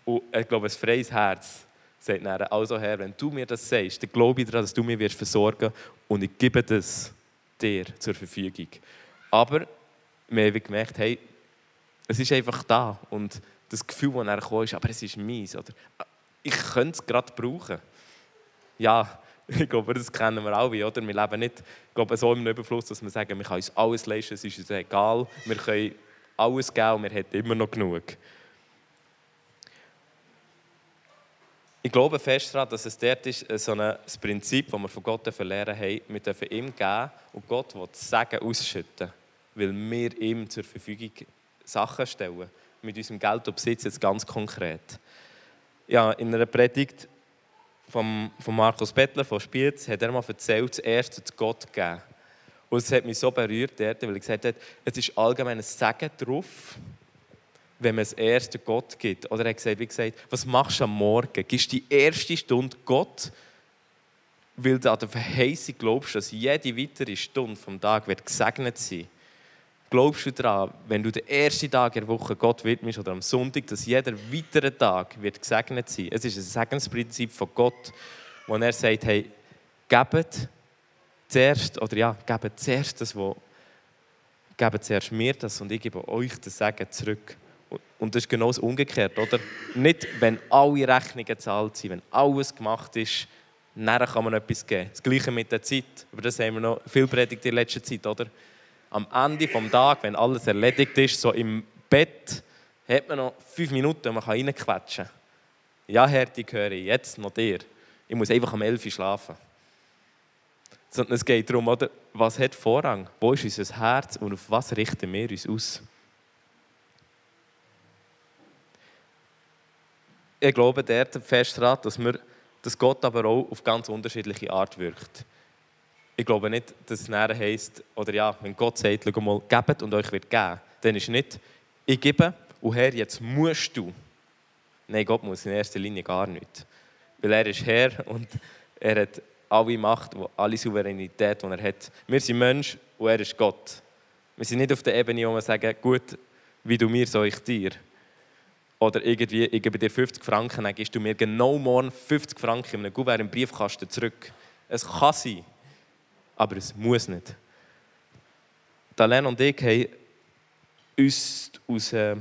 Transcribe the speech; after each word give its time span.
Und 0.04 0.22
ich 0.36 0.48
glaube, 0.48 0.66
ein 0.66 0.70
freies 0.70 1.10
Herz 1.10 1.64
sagt 2.00 2.26
dann, 2.26 2.42
also 2.42 2.78
Herr, 2.78 2.98
wenn 2.98 3.14
du 3.16 3.30
mir 3.30 3.46
das 3.46 3.66
sagst, 3.66 4.02
dann 4.02 4.10
glaube 4.12 4.42
ich 4.42 4.46
daran, 4.48 4.64
dass 4.64 4.74
du 4.74 4.82
mir 4.82 4.98
wirst 4.98 5.16
versorgen 5.16 5.72
und 6.08 6.22
ich 6.22 6.36
gebe 6.36 6.62
das 6.62 7.12
dir 7.60 7.86
zur 7.98 8.14
Verfügung. 8.14 8.68
Aber 9.30 9.66
wir 10.28 10.46
haben 10.46 10.62
gemerkt, 10.62 10.98
hey, 10.98 11.18
es 12.08 12.18
ist 12.18 12.32
einfach 12.32 12.62
da. 12.64 12.98
Und 13.10 13.40
das 13.68 13.86
Gefühl, 13.86 14.12
das 14.12 14.26
er 14.26 14.40
kam, 14.40 14.62
ist, 14.62 14.74
aber 14.74 14.90
es 14.90 15.02
ist 15.02 15.16
meins. 15.16 15.56
Oder 15.56 15.72
ich 16.42 16.52
könnte 16.52 16.98
es 16.98 17.06
gerade 17.06 17.32
brauchen. 17.34 17.78
Ja, 18.78 19.20
ich 19.48 19.68
glaube, 19.68 19.94
das 19.94 20.12
kennen 20.12 20.44
wir 20.44 20.52
alle, 20.52 20.86
oder? 20.86 21.06
Wir 21.06 21.14
leben 21.14 21.40
nicht 21.40 21.62
ich 21.92 21.94
glaube, 21.94 22.16
so 22.16 22.32
im 22.32 22.46
Überfluss, 22.46 22.86
dass 22.86 23.02
wir 23.02 23.10
sagen, 23.10 23.36
wir 23.36 23.44
können 23.44 23.56
uns 23.56 23.76
alles 23.76 24.06
leisten, 24.06 24.32
es 24.32 24.42
ist 24.42 24.58
uns 24.58 24.70
egal, 24.70 25.26
wir 25.44 25.56
können 25.56 25.94
alles 26.38 26.72
geben 26.72 26.94
und 26.94 27.02
wir 27.02 27.10
haben 27.10 27.26
immer 27.32 27.54
noch 27.54 27.70
genug. 27.70 28.02
Ich 31.82 31.92
glaube 31.92 32.18
fest 32.18 32.54
daran, 32.54 32.70
dass 32.70 32.86
es 32.86 32.96
dort 32.96 33.26
ist, 33.26 33.50
äh, 33.50 33.58
so 33.58 33.72
ein 33.72 33.94
Prinzip, 34.22 34.70
das 34.70 34.80
wir 34.80 34.88
von 34.88 35.02
Gott 35.02 35.38
lernen 35.38 35.76
haben, 35.76 36.00
wir 36.08 36.20
dürfen 36.20 36.48
ihm 36.48 36.74
geben 36.74 37.10
und 37.34 37.46
Gott 37.46 37.74
will 37.74 37.88
Sagen 37.92 38.38
ausschütten, 38.38 39.12
weil 39.54 39.72
wir 39.74 40.18
ihm 40.18 40.48
zur 40.48 40.64
Verfügung 40.64 41.10
Sachen 41.64 42.06
stellen. 42.06 42.50
Mit 42.82 42.96
unserem 42.96 43.18
Geld 43.18 43.46
und 43.46 43.54
Besitz 43.54 43.84
jetzt 43.84 44.00
ganz 44.00 44.26
konkret. 44.26 44.98
Ja, 45.86 46.12
in 46.12 46.34
einer 46.34 46.46
Predigt 46.46 47.08
von, 47.88 48.30
Markus 48.46 48.92
Bettler 48.92 49.24
von 49.24 49.38
Spiez 49.38 49.86
hat 49.86 50.02
er 50.02 50.10
mal 50.10 50.24
erzählt, 50.26 50.70
das 50.70 50.78
erste 50.78 51.22
zu 51.22 51.32
Gott 51.34 51.72
gegeben. 51.72 52.00
Und 52.70 52.78
es 52.78 52.90
hat 52.90 53.04
mich 53.04 53.18
so 53.18 53.30
berührt, 53.30 53.78
weil 53.78 53.96
er 54.00 54.18
gesagt 54.18 54.46
hat, 54.46 54.54
es 54.84 54.96
ist 54.96 55.16
allgemein 55.16 55.58
ein 55.58 55.62
Segen 55.62 56.10
drauf, 56.16 56.76
wenn 57.78 57.94
man 57.94 58.02
das 58.02 58.14
erste 58.14 58.58
Gott 58.58 58.98
gibt. 58.98 59.30
Oder 59.30 59.44
er 59.44 59.50
hat 59.50 59.56
gesagt, 59.58 59.78
wie 59.78 59.86
gesagt, 59.86 60.18
was 60.30 60.46
machst 60.46 60.80
du 60.80 60.84
am 60.84 60.96
Morgen? 60.96 61.44
Gibst 61.46 61.70
die 61.70 61.84
erste 61.90 62.36
Stunde 62.36 62.76
Gott, 62.84 63.30
weil 64.56 64.78
du 64.78 64.90
an 64.90 64.98
der 64.98 65.08
Verheißung 65.08 65.74
glaubst, 65.78 66.14
dass 66.14 66.30
jede 66.30 66.76
weitere 66.76 67.14
Stunde 67.14 67.56
vom 67.56 67.80
Tag 67.80 68.08
wird 68.08 68.24
gesegnet 68.24 68.78
sein 68.78 69.00
wird 69.00 69.08
Glaubst 69.92 70.24
du 70.24 70.32
daran, 70.32 70.72
wenn 70.88 71.02
du 71.02 71.12
den 71.12 71.28
ersten 71.28 71.70
Tag 71.70 71.92
der 71.92 72.08
Woche 72.08 72.34
Gott 72.34 72.64
widmest 72.64 72.98
oder 72.98 73.12
am 73.12 73.20
Sonntag, 73.20 73.66
dass 73.66 73.84
jeder 73.84 74.14
weitere 74.32 74.70
Tag 74.70 75.20
wird 75.20 75.38
gesegnet 75.38 75.86
sein? 75.90 76.08
Es 76.10 76.24
ist 76.24 76.38
ein 76.38 76.42
Segensprinzip 76.42 77.30
von 77.30 77.50
Gott, 77.54 77.92
wo 78.46 78.56
er 78.56 78.72
sagt, 78.72 79.04
hey, 79.04 79.30
gebt 79.86 80.48
zuerst, 81.28 81.78
oder 81.78 81.94
ja, 81.94 82.16
gebt 82.24 82.58
zuerst 82.58 83.02
das, 83.02 83.14
was 83.14 83.36
gebt 84.56 84.82
zuerst 84.82 85.12
mir 85.12 85.34
das 85.34 85.60
und 85.60 85.70
ich 85.70 85.82
gebe 85.82 86.08
euch 86.08 86.40
das 86.40 86.56
Sagen 86.56 86.86
zurück. 86.90 87.36
Und 87.98 88.14
das 88.14 88.22
ist 88.22 88.30
genau 88.30 88.46
das 88.46 88.60
Umgekehrte, 88.60 89.20
oder? 89.20 89.40
Nicht, 89.74 90.08
wenn 90.20 90.38
alle 90.48 90.88
Rechnungen 90.88 91.26
gezahlt 91.26 91.76
sind, 91.76 91.90
wenn 91.90 92.02
alles 92.10 92.54
gemacht 92.54 92.96
ist, 92.96 93.28
dann 93.74 94.06
kann 94.06 94.24
man 94.24 94.32
etwas 94.32 94.66
geben. 94.66 94.88
Das 94.88 95.02
Gleiche 95.02 95.30
mit 95.30 95.52
der 95.52 95.60
Zeit. 95.60 96.06
Über 96.10 96.22
das 96.22 96.38
haben 96.38 96.54
wir 96.54 96.60
noch 96.60 96.80
viel 96.86 97.06
predigt 97.06 97.44
in 97.44 97.56
letzter 97.56 97.82
Zeit, 97.82 98.06
oder? 98.06 98.26
Am 98.92 99.06
Ende 99.12 99.46
des 99.46 99.70
Tages, 99.70 100.02
wenn 100.02 100.14
alles 100.14 100.46
erledigt 100.46 100.96
ist, 100.98 101.20
so 101.20 101.32
im 101.32 101.64
Bett, 101.88 102.42
hat 102.86 103.08
man 103.08 103.18
noch 103.18 103.34
fünf 103.40 103.70
Minuten 103.70 104.08
und 104.08 104.14
man 104.14 104.24
kann 104.24 104.32
reinquetschen. 104.32 105.08
Ja, 105.86 106.06
Herr, 106.06 106.26
die 106.26 106.44
höre 106.48 106.72
ich, 106.72 106.84
jetzt 106.84 107.18
noch 107.18 107.30
dir. 107.30 107.58
Ich 108.06 108.14
muss 108.14 108.30
einfach 108.30 108.52
um 108.52 108.62
elf 108.62 108.84
Uhr 108.84 108.90
schlafen. 108.90 109.34
Sondern 110.90 111.14
es 111.14 111.24
geht 111.24 111.48
darum, 111.48 111.68
oder? 111.68 111.90
was 112.12 112.38
hat 112.38 112.54
Vorrang? 112.54 113.08
Wo 113.20 113.32
ist 113.32 113.44
unser 113.44 113.76
Herz 113.76 114.16
und 114.16 114.34
auf 114.34 114.50
was 114.50 114.76
richten 114.76 115.12
wir 115.12 115.30
uns 115.30 115.48
aus? 115.48 115.82
Ich 120.38 120.54
glaube 120.54 120.82
der 120.82 121.06
fest 121.06 121.56
dass, 121.58 121.98
dass 122.62 122.78
Gott 122.78 123.04
aber 123.04 123.24
auch 123.24 123.50
auf 123.50 123.62
ganz 123.62 123.88
unterschiedliche 123.88 124.50
Art 124.50 124.76
wirkt. 124.76 125.24
Ich 126.22 126.26
glaube 126.26 126.48
nicht, 126.48 126.72
dass 126.86 127.00
es 127.00 127.08
näher 127.08 127.36
heisst, 127.36 127.82
oder 127.96 128.14
ja, 128.14 128.36
wenn 128.42 128.54
Gott 128.54 128.78
sagt, 128.78 129.02
schau 129.12 129.20
mal, 129.20 129.42
gebt 129.48 129.82
und 129.82 129.92
euch 129.92 130.12
wird 130.12 130.30
geben, 130.30 130.60
dann 130.80 130.94
ist 130.94 131.08
nicht, 131.08 131.40
ich 131.84 132.00
gebe 132.00 132.32
und 132.60 132.76
Herr, 132.76 132.94
jetzt 132.94 133.20
musst 133.20 133.76
du. 133.76 133.92
Nein, 134.86 135.04
Gott 135.04 135.24
muss 135.24 135.44
in 135.46 135.50
erster 135.50 135.80
Linie 135.80 136.04
gar 136.04 136.28
nicht. 136.28 136.64
Weil 137.18 137.32
er 137.32 137.46
ist 137.48 137.66
Herr 137.66 138.06
und 138.06 138.28
er 138.78 139.02
hat 139.02 139.20
alle 139.48 139.76
Macht, 139.76 140.12
alle 140.36 140.56
Souveränität, 140.56 141.42
die 141.42 141.46
er 141.46 141.60
hat. 141.60 141.90
Wir 142.06 142.20
sind 142.20 142.38
Mensch 142.38 142.78
und 142.98 143.08
er 143.08 143.18
ist 143.18 143.36
Gott. 143.36 143.82
Wir 144.36 144.44
sind 144.44 144.58
nicht 144.58 144.72
auf 144.72 144.84
der 144.84 144.94
Ebene, 144.94 145.28
wo 145.28 145.34
wir 145.34 145.42
sagen, 145.42 145.74
gut, 145.82 146.16
wie 146.62 146.78
du 146.78 146.88
mir, 146.88 147.08
so 147.08 147.24
ich 147.24 147.40
dir. 147.40 147.72
Oder 148.78 149.04
irgendwie, 149.04 149.46
ich 149.46 149.60
gebe 149.60 149.76
dir 149.76 149.90
50 149.90 150.24
Franken, 150.24 150.62
dann 150.62 150.74
gibst 150.76 150.94
du 150.94 151.00
mir 151.00 151.16
genau 151.16 151.58
morgen 151.58 151.90
50 151.90 152.38
Franken 152.38 152.76
in 152.76 152.80
einem 152.86 152.94
Gouverneur 152.94 153.24
im 153.24 153.28
Briefkasten 153.28 153.90
zurück. 153.90 154.30
Es 154.68 154.86
kann 154.86 155.12
sein, 155.12 155.44
aber 156.42 156.56
es 156.56 156.74
muss 156.74 157.06
nicht. 157.06 157.36
Dalen 158.96 159.26
und 159.26 159.40
ich 159.40 159.56
haben 159.62 159.86
uns 160.98 161.52
aus 161.68 161.92
äh, 161.92 162.16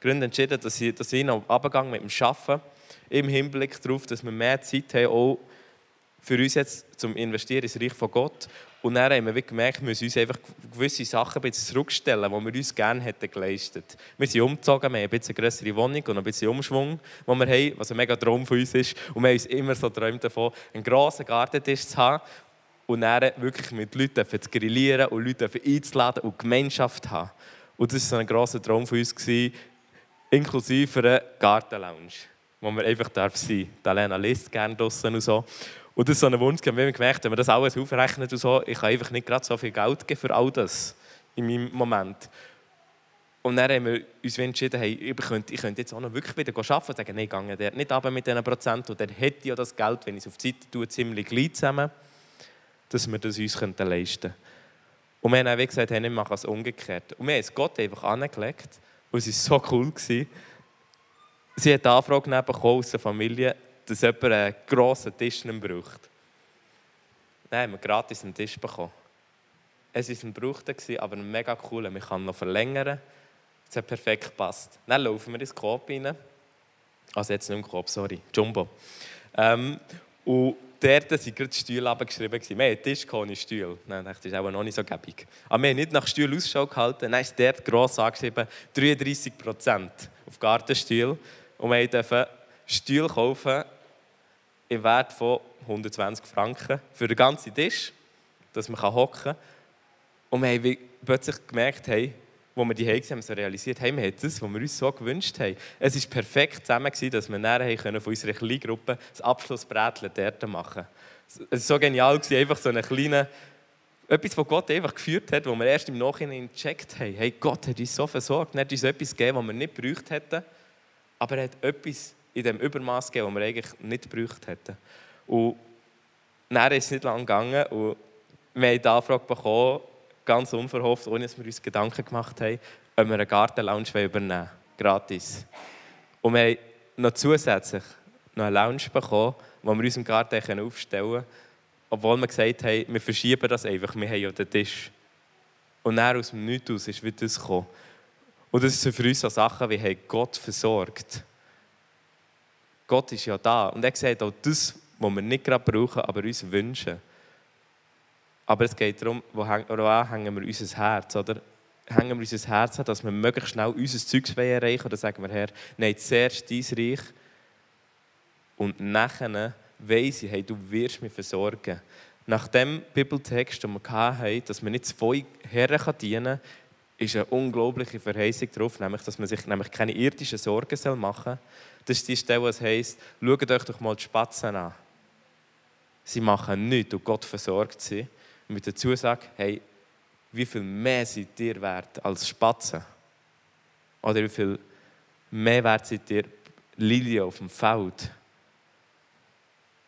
Gründen 0.00 0.22
entschieden, 0.22 0.58
dass 0.58 0.80
ich, 0.80 0.94
dass 0.94 1.12
ich 1.12 1.22
noch 1.22 1.46
abgegangen 1.46 1.90
mit 1.90 2.02
dem 2.02 2.26
Arbeiten 2.26 2.62
im 3.10 3.28
Hinblick 3.28 3.80
darauf, 3.82 4.06
dass 4.06 4.24
wir 4.24 4.32
mehr 4.32 4.60
Zeit 4.62 4.94
haben, 4.94 5.06
auch 5.06 5.38
für 6.22 6.38
uns 6.38 6.54
jetzt 6.54 6.98
zum 6.98 7.14
Investieren 7.16 7.62
ins 7.62 7.78
Reich 7.80 7.92
von 7.92 8.10
Gott. 8.10 8.48
Und 8.82 8.94
dann 8.94 9.12
haben 9.12 9.34
wir 9.34 9.42
gemerkt, 9.42 9.80
wir 9.80 9.88
müssen 9.88 10.04
uns 10.04 10.16
einfach 10.16 10.38
gewisse 10.72 11.04
Sachen 11.04 11.44
ein 11.44 11.52
zurückstellen, 11.52 12.32
die 12.32 12.44
wir 12.46 12.54
uns 12.54 12.74
gerne 12.74 13.00
hätten 13.00 13.30
geleistet. 13.30 13.96
Wir 14.16 14.26
sind 14.26 14.40
umgezogen, 14.40 14.92
wir 14.92 15.02
haben 15.02 15.10
eine 15.12 15.34
größere 15.34 15.76
Wohnung 15.76 16.02
und 16.06 16.18
ein 16.18 16.24
bisschen 16.24 16.48
Umschwung, 16.48 16.98
wo 17.26 17.34
wir 17.34 17.46
haben, 17.46 17.72
was 17.78 17.90
ein 17.90 17.96
mega 17.96 18.16
Traum 18.16 18.46
von 18.46 18.58
uns 18.58 18.74
ist. 18.74 18.96
Und 19.14 19.22
wir 19.22 19.28
haben 19.28 19.34
uns 19.34 19.46
immer 19.46 19.74
so 19.74 19.88
geträumt 19.88 20.24
davon, 20.24 20.52
einen 20.72 20.82
grossen 20.82 21.26
Gartentisch 21.26 21.86
zu 21.86 21.96
haben 21.96 22.22
und 22.86 23.00
dann 23.00 23.32
wirklich 23.36 23.72
mit 23.72 23.94
Leuten 23.94 24.24
zu 24.26 24.50
grillieren 24.50 25.08
und 25.08 25.24
Leute 25.24 25.50
einzuladen 25.64 26.22
und 26.22 26.38
Gemeinschaft 26.38 27.04
zu 27.04 27.10
haben. 27.10 27.30
Und 27.76 27.92
das 27.92 28.02
war 28.02 28.08
so 28.08 28.16
ein 28.16 28.26
grosser 28.26 28.62
Traum 28.62 28.86
von 28.86 28.98
uns, 28.98 29.14
inklusive 30.30 30.98
einer 30.98 31.22
Gartenlounge, 31.38 32.12
wo 32.60 32.70
wir 32.70 32.84
einfach 32.84 33.10
sein 33.14 33.68
dürfen. 33.84 33.96
Lena 33.96 34.16
liest 34.16 34.50
gerne 34.50 34.74
draussen 34.74 35.14
und 35.14 35.20
so. 35.20 35.44
Und 35.94 36.08
das 36.08 36.14
ist 36.16 36.20
so 36.20 36.26
ein 36.26 36.38
Wunsch, 36.38 36.60
wir 36.64 36.92
gemerkt 36.92 37.24
wenn 37.24 37.32
wir 37.32 37.36
das 37.36 37.48
alles 37.48 37.76
aufrechnen 37.76 38.28
und 38.30 38.36
so, 38.36 38.62
ich 38.66 38.78
kann 38.78 38.90
einfach 38.90 39.10
nicht 39.10 39.26
gerade 39.26 39.44
so 39.44 39.56
viel 39.56 39.70
Geld 39.70 40.06
geben 40.06 40.20
für 40.20 40.34
all 40.34 40.50
das 40.50 40.94
in 41.34 41.46
meinem 41.46 41.70
Moment. 41.72 42.28
Und 43.42 43.56
dann 43.56 43.70
haben 43.70 43.84
wir 43.86 44.00
uns 44.22 44.38
entschieden, 44.38 44.78
hey, 44.80 44.92
ich, 44.92 45.16
könnte, 45.16 45.54
ich 45.54 45.60
könnte 45.60 45.80
jetzt 45.80 45.94
auch 45.94 46.00
noch 46.00 46.12
wirklich 46.12 46.36
wieder 46.36 46.52
arbeiten 46.52 46.90
und 46.90 46.96
sagen, 46.96 47.16
nein, 47.16 47.28
gehe 47.28 47.56
der 47.56 47.72
nicht 47.72 47.92
ab 47.92 48.10
mit 48.10 48.26
diesen 48.26 48.42
Prozent 48.42 48.90
und 48.90 49.00
dann 49.00 49.08
hätte 49.08 49.48
ja 49.48 49.54
das 49.54 49.74
Geld, 49.74 50.04
wenn 50.04 50.16
ich 50.16 50.24
es 50.24 50.26
auf 50.26 50.36
die 50.36 50.48
Seite 50.48 50.70
tue, 50.70 50.88
ziemlich 50.88 51.26
gleich 51.26 51.54
zusammen, 51.54 51.90
dass 52.88 53.10
wir 53.10 53.18
das 53.18 53.38
uns 53.38 53.60
leisten 53.60 53.78
könnten. 53.78 54.34
Und 55.20 55.32
wir 55.32 55.38
haben 55.38 55.60
auch 55.60 55.66
gesagt, 55.66 55.90
hey, 55.90 56.04
ich 56.04 56.12
mache 56.12 56.34
es 56.34 56.44
umgekehrt. 56.44 57.14
Und 57.14 57.26
wir 57.26 57.34
haben 57.34 57.40
es 57.40 57.54
Gott 57.54 57.78
einfach 57.80 58.04
angelegt 58.04 58.78
und 59.10 59.18
es 59.18 59.50
war 59.50 59.60
so 59.60 59.74
cool. 59.74 59.90
Gewesen. 59.90 60.28
Sie 61.56 61.72
hat 61.72 61.84
die 61.84 61.88
Anfrage 61.88 62.42
bekommen 62.42 62.78
aus 62.78 62.90
der 62.90 63.00
Familie, 63.00 63.56
dass 63.86 64.02
jemand 64.02 64.24
einen 64.24 64.54
grossen 64.66 65.16
Tisch 65.16 65.44
nicht 65.44 65.60
braucht. 65.60 66.00
Dann 67.48 67.62
haben 67.62 67.72
wir 67.72 67.78
gratis 67.78 68.22
einen 68.22 68.34
Tisch 68.34 68.58
bekommen. 68.58 68.92
Es 69.92 70.10
war 70.10 70.28
ein 70.28 70.32
Brauchter, 70.32 70.74
aber 70.98 71.16
ein 71.16 71.30
mega 71.30 71.56
cooler. 71.56 71.90
Man 71.90 72.02
kann 72.02 72.24
noch 72.24 72.36
verlängern. 72.36 73.00
Es 73.68 73.76
hat 73.76 73.86
perfekt 73.86 74.24
gepasst. 74.24 74.78
Dann 74.86 75.02
laufen 75.02 75.32
wir 75.32 75.40
ins 75.40 75.54
Coop 75.54 75.88
rein. 75.88 76.14
Also 77.14 77.32
jetzt 77.32 77.48
nicht 77.48 77.58
im 77.58 77.64
Coop, 77.66 77.88
sorry. 77.88 78.20
Jumbo. 78.34 78.68
Ähm, 79.36 79.80
und 80.24 80.56
dort 80.80 81.10
waren 81.10 81.34
gerade 81.34 81.48
die 81.48 81.58
Stühle 81.58 81.90
abgeschrieben. 81.90 82.40
Wir 82.48 82.70
hatten 82.70 82.82
Tisch 82.82 83.12
ohne 83.12 83.36
Stuhl. 83.36 83.78
Nein, 83.86 84.04
das 84.04 84.24
ist 84.24 84.34
auch 84.34 84.50
noch 84.50 84.62
nicht 84.62 84.74
so 84.74 84.84
gäbig. 84.84 85.26
Aber 85.48 85.62
wir 85.62 85.70
haben 85.70 85.76
nicht 85.76 85.92
nach 85.92 86.06
Stuhl 86.06 86.34
Ausschau 86.34 86.66
gehalten. 86.66 87.10
Dann 87.10 87.20
ist 87.20 87.38
dort 87.38 87.64
gross 87.64 87.98
angeschrieben, 87.98 88.46
33 88.74 89.36
Prozent 89.36 89.92
auf 90.26 90.38
Gartenstuhl. 90.38 91.18
Und 91.58 91.70
wir 91.70 91.88
durften 91.88 92.26
Stühle 92.66 93.08
kaufen 93.08 93.64
im 94.68 94.82
Wert 94.82 95.12
von 95.12 95.40
120 95.62 96.26
Franken 96.26 96.80
für 96.92 97.08
den 97.08 97.16
ganzen 97.16 97.54
Tisch, 97.54 97.92
dass 98.52 98.68
man 98.68 98.80
hocken 98.82 99.22
kann. 99.22 99.36
Und 100.30 100.42
wir 100.42 100.48
haben 100.50 100.76
plötzlich 101.04 101.36
gemerkt, 101.46 101.86
hey, 101.86 102.12
wo 102.56 102.64
wir 102.64 102.74
die 102.74 102.88
haben, 102.88 103.02
haben 103.02 103.22
so 103.22 103.34
realisiert, 103.34 103.80
hey, 103.80 103.94
wir 103.94 104.02
haben 104.02 104.14
das, 104.20 104.40
was 104.40 104.50
wir 104.50 104.60
uns 104.60 104.78
so 104.78 104.90
gewünscht 104.90 105.38
haben. 105.38 105.56
Es 105.78 105.94
war 105.94 106.10
perfekt 106.10 106.66
zusammen, 106.66 106.90
dass 107.10 107.28
wir 107.28 107.38
nachher 107.38 108.00
von 108.00 108.10
unserer 108.10 108.32
Kleingruppe 108.32 108.98
das 109.10 109.20
Abschlussbrätchen 109.20 110.10
dort 110.14 110.48
machen 110.48 110.86
Es 111.28 111.50
war 111.50 111.58
so 111.58 111.78
genial, 111.78 112.18
einfach 112.18 112.56
so 112.56 112.70
eine 112.70 112.80
kleine, 112.80 113.28
etwas, 114.08 114.38
was 114.38 114.48
Gott 114.48 114.70
einfach 114.70 114.94
geführt 114.94 115.30
hat, 115.32 115.44
wo 115.44 115.54
wir 115.54 115.66
erst 115.66 115.90
im 115.90 115.98
Nachhinein 115.98 116.48
gecheckt 116.50 116.98
haben, 116.98 117.14
hey, 117.14 117.34
Gott 117.38 117.66
hat 117.66 117.78
uns 117.78 117.94
so 117.94 118.06
versorgt, 118.06 118.54
er 118.54 118.62
hat 118.62 118.72
uns 118.72 118.82
etwas 118.82 119.14
gegeben, 119.14 119.36
was 119.36 119.46
wir 119.46 119.52
nicht 119.52 119.74
gebraucht 119.74 120.10
hätten, 120.10 120.42
aber 121.18 121.36
er 121.36 121.44
hat 121.44 121.56
etwas 121.60 122.14
in 122.32 122.42
dem 122.42 122.58
Übermaß 122.58 123.12
gegeben, 123.12 123.34
das 123.34 123.42
wir 123.42 123.46
eigentlich 123.46 123.80
nicht 123.80 124.10
gebraucht 124.10 124.46
hätten. 124.46 124.78
Und 125.26 125.56
dann 126.48 126.72
ist 126.72 126.86
es 126.86 126.90
nicht 126.90 127.04
lange 127.04 127.20
gegangen 127.20 127.66
und 127.66 127.96
wir 128.54 128.68
haben 128.68 128.80
die 128.80 128.88
Anfrage 128.88 129.24
bekommen, 129.26 129.80
ganz 130.26 130.52
unverhofft, 130.52 131.06
ohne 131.06 131.24
dass 131.24 131.38
wir 131.38 131.44
uns 131.46 131.62
Gedanken 131.62 132.04
gemacht 132.04 132.40
haben, 132.40 132.58
ob 132.96 133.06
wir 133.06 133.14
eine 133.14 133.26
Gartenlounge 133.26 133.88
übernehmen 133.88 134.30
wollen. 134.30 134.50
Gratis. 134.76 135.46
Und 136.20 136.34
wir 136.34 136.40
haben 136.40 136.58
noch 136.96 137.12
zusätzlich 137.12 137.82
noch 138.34 138.44
eine 138.44 138.54
Lounge 138.54 138.90
bekommen, 138.92 139.34
wo 139.62 139.74
wir 139.74 139.84
uns 139.84 139.96
im 139.96 140.04
Garten 140.04 140.60
aufstellen 140.60 141.12
können, 141.12 141.24
obwohl 141.88 142.16
wir 142.18 142.26
gesagt 142.26 142.64
haben, 142.64 142.84
wir 142.88 143.00
verschieben 143.00 143.48
das 143.48 143.64
einfach, 143.64 143.94
wir 143.94 144.08
haben 144.08 144.20
ja 144.20 144.30
den 144.30 144.50
Tisch. 144.50 144.90
Und 145.82 145.96
dann 145.96 146.18
aus 146.18 146.30
dem 146.30 146.44
Nichts 146.44 146.70
aus 146.70 146.88
ist 146.88 147.02
wieder 147.02 147.16
das 147.20 147.38
gekommen. 147.38 147.66
Und 148.50 148.64
das 148.64 148.80
sind 148.80 148.94
für 148.94 149.04
uns 149.04 149.20
so 149.20 149.28
Sachen, 149.28 149.70
wie 149.70 149.78
haben 149.78 149.98
Gott 150.08 150.36
versorgt. 150.36 151.22
Gott 152.86 153.12
ist 153.12 153.26
ja 153.26 153.38
da. 153.38 153.68
Und 153.68 153.84
er 153.84 153.94
sagt 153.94 154.22
auch 154.22 154.32
das, 154.42 154.74
was 154.98 155.10
wir 155.10 155.22
nicht 155.22 155.44
gerade 155.44 155.64
brauchen, 155.64 156.02
aber 156.02 156.20
uns 156.20 156.50
wünschen. 156.50 157.00
Aber 158.46 158.64
es 158.64 158.74
geht 158.74 159.02
darum, 159.02 159.22
wo 159.32 159.46
hängen 159.46 160.36
wir 160.36 160.46
unser 160.46 160.76
Herz, 160.76 161.16
oder? 161.16 161.40
Hängen 161.88 162.10
wir 162.10 162.18
unser 162.18 162.48
Herz 162.48 162.78
an, 162.78 162.84
dass 162.84 163.04
wir 163.04 163.10
möglichst 163.10 163.52
schnell 163.52 163.68
unser 163.68 163.98
Zeug 163.98 164.36
erreichen 164.36 164.86
Oder 164.86 164.96
sagen 164.96 165.22
wir, 165.22 165.30
Herr, 165.30 165.48
nein, 165.76 165.96
zuerst 165.96 166.50
dein 166.50 166.64
Reich 166.76 167.00
und 168.56 168.80
nachher 168.80 169.54
weiss 169.78 170.22
ich, 170.22 170.30
hey, 170.30 170.42
du 170.42 170.56
wirst 170.70 171.02
mich 171.02 171.12
versorgen. 171.12 171.80
Nach 172.26 172.48
dem 172.48 172.82
Bibeltext, 172.94 173.62
den 173.62 173.74
wir 173.74 173.90
hatten, 173.90 174.42
dass 174.46 174.62
man 174.62 174.72
nicht 174.72 174.86
zwei 174.86 175.24
Herren 175.48 175.98
dienen 175.98 176.24
kann, 176.24 176.40
ist 176.98 177.14
eine 177.14 177.26
unglaubliche 177.26 178.00
Verheißung 178.00 178.48
darauf, 178.52 178.80
nämlich, 178.80 179.02
dass 179.02 179.18
man 179.18 179.28
sich 179.28 179.46
nämlich 179.46 179.70
keine 179.70 179.92
irdischen 179.92 180.38
Sorgen 180.38 180.98
machen 180.98 181.24
soll. 181.24 181.38
Das 181.84 181.98
ist 181.98 182.08
die 182.08 182.16
Stelle, 182.16 182.42
wo 182.42 182.48
es 182.48 182.60
heisst, 182.60 182.98
schaut 183.20 183.50
euch 183.50 183.64
doch 183.64 183.80
mal 183.80 183.94
die 183.94 184.02
Spatzen 184.02 184.56
an. 184.56 184.74
Sie 186.04 186.20
machen 186.20 186.68
nichts 186.68 186.94
und 186.94 187.04
Gott 187.04 187.24
versorgt 187.24 187.80
sie. 187.80 188.06
Mit 188.48 188.66
der 188.66 188.74
Zusage, 188.74 189.26
hey, 189.36 189.60
wie 190.32 190.46
viel 190.46 190.62
mehr 190.62 191.04
seid 191.06 191.38
ihr 191.40 191.60
wert 191.60 192.04
als 192.04 192.28
Spatzen? 192.28 192.82
Oder 194.02 194.22
wie 194.22 194.28
viel 194.28 194.58
mehr 195.30 195.64
wert 195.64 195.86
seid 195.86 196.10
ihr 196.10 196.24
Lilien 196.76 197.24
auf 197.24 197.38
dem 197.38 197.50
Feld? 197.50 198.10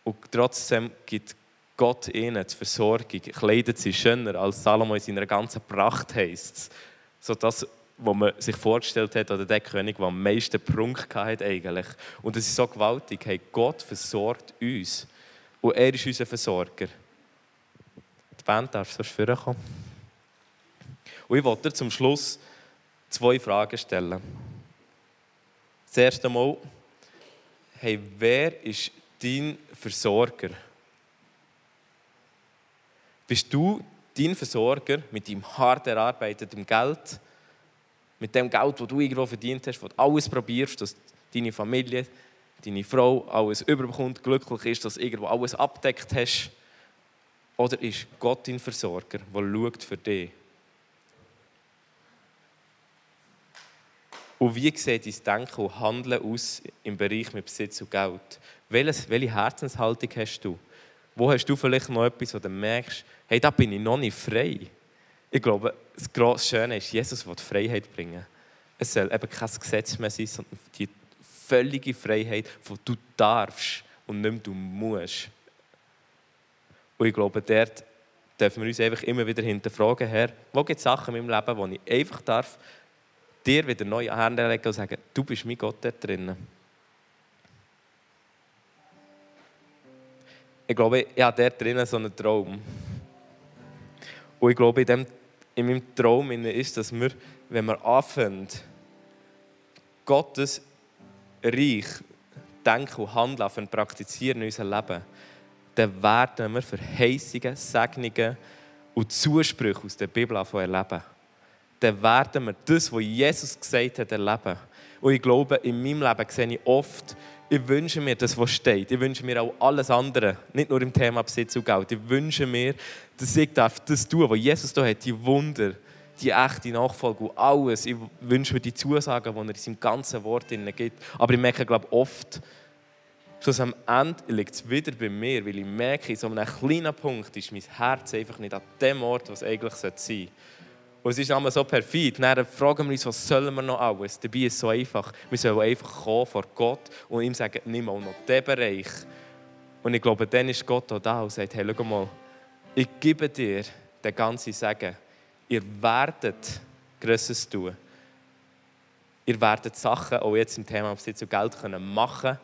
Und 0.05 0.17
trotzdem 0.31 0.91
gibt 1.07 1.37
Gott 1.77 2.09
ihnen 2.09 2.45
die 2.45 2.55
Versorgung, 2.55 3.21
kleidet 3.21 3.79
sie 3.79 3.93
schöner, 3.93 4.35
als 4.37 4.63
Salomo 4.63 4.95
in 4.95 5.01
seiner 5.01 5.27
ganzen 5.27 5.61
Pracht 5.61 6.15
heisst 6.15 6.73
so 7.21 7.35
das, 7.35 7.67
was 7.97 8.17
man 8.17 8.33
sich 8.39 8.57
vorgestellt 8.57 9.15
hat, 9.17 9.31
oder 9.31 9.45
der 9.45 9.61
König, 9.61 9.97
der 9.97 10.07
am 10.07 10.23
meisten 10.23 10.61
Prunk 10.61 11.15
hatte 11.15 11.45
eigentlich. 11.45 11.87
Und 12.23 12.37
es 12.37 12.47
ist 12.47 12.57
so 12.57 12.67
gewaltig, 12.67 13.21
hey, 13.25 13.41
Gott 13.53 13.83
versorgt 13.83 14.55
uns. 14.61 15.07
Und 15.61 15.75
er 15.75 15.93
ist 15.93 16.07
unser 16.07 16.27
Versorger. 16.27 16.87
Die 18.39 18.45
Band 18.45 18.75
darf 18.75 18.93
sonst 18.93 19.11
vorkommen. 19.11 19.59
Und 21.29 21.39
ich 21.39 21.45
wollte 21.45 21.69
dir 21.69 21.75
zum 21.75 21.91
Schluss 21.91 22.39
zwei 23.11 23.39
Fragen 23.39 23.77
stellen. 23.77 24.21
Das 25.87 25.97
erste 25.97 26.29
Mal, 26.29 26.57
hey, 27.81 27.99
wer 28.19 28.65
ist 28.65 28.91
dein 29.23 29.59
Versorger? 29.73 30.51
Bist 33.27 33.53
du 33.53 33.85
dein 34.17 34.35
Versorger 34.35 35.03
mit 35.11 35.29
deinem 35.29 35.47
hart 35.57 35.87
erarbeiteten 35.87 36.65
Geld, 36.65 37.21
mit 38.19 38.35
dem 38.35 38.51
Geld, 38.51 38.81
das 38.81 38.89
du 38.89 39.01
irgendwo 39.01 39.27
verdient 39.27 39.67
hast, 39.67 39.83
wo 39.83 39.89
du 39.89 39.95
alles 39.97 40.29
probierst, 40.29 40.81
dass 40.81 40.97
deine 41.33 41.53
Familie, 41.53 42.07
deine 42.65 42.85
Frau 42.85 43.27
alles 43.29 43.63
überbekommt, 43.63 44.23
glücklich 44.23 44.65
ist, 44.65 44.85
dass 44.85 44.95
du 44.95 45.01
irgendwo 45.03 45.27
alles 45.27 45.55
abdeckt 45.55 46.13
hast? 46.15 46.51
Oder 47.59 47.83
ist 47.83 48.07
Gott 48.21 48.47
dein 48.47 48.61
Versorger, 48.61 49.19
der 49.19 49.53
schaut 49.53 49.83
für 49.83 49.97
dich? 49.97 50.31
Und 54.39 54.55
wie 54.55 54.77
sieht 54.77 55.05
dein 55.05 55.43
Denken 55.45 55.63
und 55.63 55.81
Handeln 55.81 56.23
aus 56.23 56.63
im 56.85 56.97
Bereich 56.97 57.33
mit 57.33 57.47
Besitz 57.47 57.81
und 57.81 57.91
Geld? 57.91 58.39
Welche 58.69 59.35
Herzenshaltung 59.35 60.09
hast 60.15 60.41
du? 60.41 60.57
Wo 61.17 61.33
hast 61.33 61.47
du 61.47 61.57
vielleicht 61.57 61.89
noch 61.89 62.05
etwas, 62.05 62.33
wo 62.33 62.39
du 62.39 62.49
merkst, 62.49 63.05
hey, 63.27 63.41
da 63.41 63.51
bin 63.51 63.73
ich 63.73 63.81
noch 63.81 63.97
nicht 63.97 64.17
frei? 64.17 64.61
Ich 65.29 65.43
glaube, 65.43 65.75
das 65.97 66.13
grosse 66.13 66.47
Schöne 66.47 66.77
ist, 66.77 66.93
Jesus 66.93 67.27
will 67.27 67.35
Freiheit 67.37 67.93
bringen. 67.93 68.25
Es 68.79 68.93
soll 68.93 69.13
eben 69.13 69.29
kein 69.29 69.51
Gesetz 69.59 69.99
mehr 69.99 70.11
sein, 70.11 70.29
sondern 70.29 70.59
die 70.79 70.89
völlige 71.49 71.93
Freiheit, 71.93 72.49
wo 72.65 72.77
du 72.85 72.95
darfst 73.17 73.83
und 74.07 74.21
nicht 74.21 74.31
mehr 74.31 74.41
du 74.41 74.55
musst. 74.55 75.29
Und 76.99 77.07
ich 77.07 77.15
glaube, 77.15 77.41
dort 77.41 77.85
dürfen 78.39 78.63
wir 78.63 78.69
uns 78.69 78.81
einfach 78.81 79.03
immer 79.05 79.27
wieder 79.27 79.43
hinterfragen, 79.43 80.07
Herr, 80.07 80.31
wo 80.53 80.65
gibt 80.65 80.79
es 80.79 80.85
Sachen 80.85 81.15
in 81.15 81.27
meinem 81.27 81.41
Leben, 81.41 81.57
wo 81.57 81.67
ich 81.67 81.81
einfach 81.91 82.21
darf, 82.23 82.59
dir 83.47 83.67
wieder 83.67 83.85
neu 83.85 84.11
an 84.11 84.19
Hände 84.19 84.49
legen 84.49 84.67
und 84.67 84.73
sagen, 84.73 84.99
du 85.15 85.25
bist 85.25 85.45
mein 85.45 85.57
Gott 85.57 85.77
dort 85.81 86.03
drinnen. 86.03 86.37
Ich 90.67 90.77
glaube, 90.77 91.07
ich 91.15 91.23
habe 91.23 91.43
dort 91.43 91.61
drinnen 91.61 91.87
so 91.87 91.97
einen 91.97 92.15
Traum. 92.15 92.61
Und 94.39 94.51
ich 94.51 94.57
glaube, 94.57 94.83
in, 94.83 94.87
dem, 94.87 95.07
in 95.55 95.67
meinem 95.67 95.95
Traum 95.95 96.31
ist, 96.31 96.77
dass 96.77 96.93
wir, 96.93 97.11
wenn 97.49 97.65
wir 97.65 97.83
anfangen, 97.85 98.49
Gottes 100.05 100.61
Reich 101.43 101.87
denken 102.65 103.03
und 103.03 103.15
handeln 103.15 103.51
und 103.57 103.71
praktizieren 103.71 104.43
in 104.43 104.49
unserem 104.49 104.71
Leben, 104.71 105.03
dann 105.79 106.03
werden 106.03 106.53
wir 106.55 106.63
Verheißungen, 106.63 107.55
Segnungen 107.55 108.37
und 108.95 109.13
Zusprüche 109.13 109.85
aus 109.85 109.97
der 109.97 110.09
Bibel 110.09 110.37
erleben. 110.37 111.03
Dann 111.79 112.03
werden 112.03 112.47
wir 112.47 112.57
das, 112.65 112.93
was 112.93 113.01
Jesus 113.01 113.61
gesagt 113.61 114.01
hat, 114.01 114.11
erleben. 114.11 114.57
Und 115.01 115.13
ich 115.13 115.23
glaube, 115.23 115.55
in 115.63 115.81
meinem 115.81 116.03
Leben 116.03 116.27
sehe 116.29 116.49
ich 116.49 116.61
oft, 116.65 117.17
ich 117.49 117.67
wünsche 117.69 118.01
mir 118.01 118.17
das, 118.17 118.37
was 118.37 118.51
steht. 118.51 118.91
Ich 118.91 118.99
wünsche 118.99 119.25
mir 119.25 119.41
auch 119.41 119.55
alles 119.61 119.89
andere, 119.89 120.37
nicht 120.53 120.69
nur 120.69 120.83
im 120.83 120.93
Thema 120.93 121.23
Besitz 121.23 121.55
und 121.55 121.65
Geld. 121.65 121.93
Ich 121.93 122.09
wünsche 122.09 122.45
mir, 122.45 122.75
dass 123.17 123.37
ich 123.37 123.53
darf 123.53 123.79
das 123.81 124.07
tun, 124.07 124.29
was 124.29 124.39
Jesus 124.39 124.73
da 124.73 124.85
hat, 124.85 125.05
die 125.05 125.25
Wunder, 125.25 125.75
die 126.21 126.31
echte 126.31 126.71
Nachfolge 126.71 127.25
und 127.25 127.39
alles. 127.39 127.87
Ich 127.87 127.95
wünsche 128.21 128.53
mir 128.53 128.61
die 128.61 128.75
Zusagen, 128.75 129.33
die 129.33 129.39
er 129.39 129.49
in 129.49 129.55
seinem 129.55 129.79
ganzen 129.79 130.25
Wort 130.25 130.49
gibt. 130.49 131.03
Aber 131.17 131.33
ich 131.33 131.39
merke, 131.39 131.65
glaube 131.65 131.87
oft, 131.93 132.41
Schluss 133.49 133.61
am 133.61 133.75
Ende 133.87 134.23
liegt 134.27 134.55
es 134.55 134.69
wieder 134.69 134.93
bei 134.93 135.09
mir, 135.09 135.43
weil 135.47 135.57
ich 135.57 135.65
merke, 135.65 136.11
in 136.11 136.17
so 136.17 136.27
einem 136.27 136.45
kleinen 136.45 136.93
Punkt 136.93 137.35
ist 137.35 137.51
mein 137.51 137.63
Herz 137.63 138.13
einfach 138.13 138.39
nicht 138.39 138.53
an 138.53 138.61
dem 138.79 139.03
Ort, 139.03 139.31
was 139.31 139.43
eigentlich 139.43 139.73
sein 139.73 139.93
sollte. 139.97 140.31
Und 141.03 141.13
es 141.13 141.19
ist 141.19 141.31
immer 141.31 141.51
so 141.51 141.65
perfid. 141.65 142.23
Dann 142.23 142.45
fragen 142.45 142.85
wir 142.85 142.93
uns, 142.93 143.07
was 143.07 143.27
sollen 143.27 143.55
wir 143.55 143.63
noch 143.63 143.81
alles? 143.81 144.21
Dabei 144.21 144.41
ist 144.41 144.53
es 144.53 144.61
so 144.61 144.69
einfach. 144.69 145.11
Wir 145.31 145.39
sollen 145.39 145.61
einfach 145.61 146.05
kommen 146.05 146.27
vor 146.27 146.45
Gott 146.55 146.91
und 147.09 147.23
ihm 147.23 147.33
sagen, 147.33 147.63
nimm 147.65 147.89
auch 147.89 147.99
noch 147.99 148.13
diesen 148.29 148.45
Bereich. 148.45 148.89
Und 149.83 149.95
ich 149.95 150.03
glaube, 150.03 150.27
dann 150.27 150.51
ist 150.51 150.67
Gott 150.67 150.93
auch 150.93 150.99
da 150.99 151.23
und 151.23 151.33
sagt, 151.33 151.55
hey, 151.55 151.65
schau 151.75 151.85
mal, 151.85 152.07
ich 152.75 152.89
gebe 153.01 153.31
dir 153.31 153.63
den 154.05 154.15
ganzen 154.15 154.53
Segen. 154.53 154.95
Ihr 155.49 155.63
werdet 155.81 156.61
Größeres 157.01 157.49
tun. 157.49 157.75
Ihr 159.25 159.41
werdet 159.41 159.75
Sachen, 159.75 160.19
auch 160.19 160.37
jetzt 160.37 160.59
im 160.59 160.67
Thema 160.67 160.95
Besitz 160.95 161.23
und 161.23 161.31
Geld, 161.31 161.59
können 161.59 161.95
machen 161.95 162.39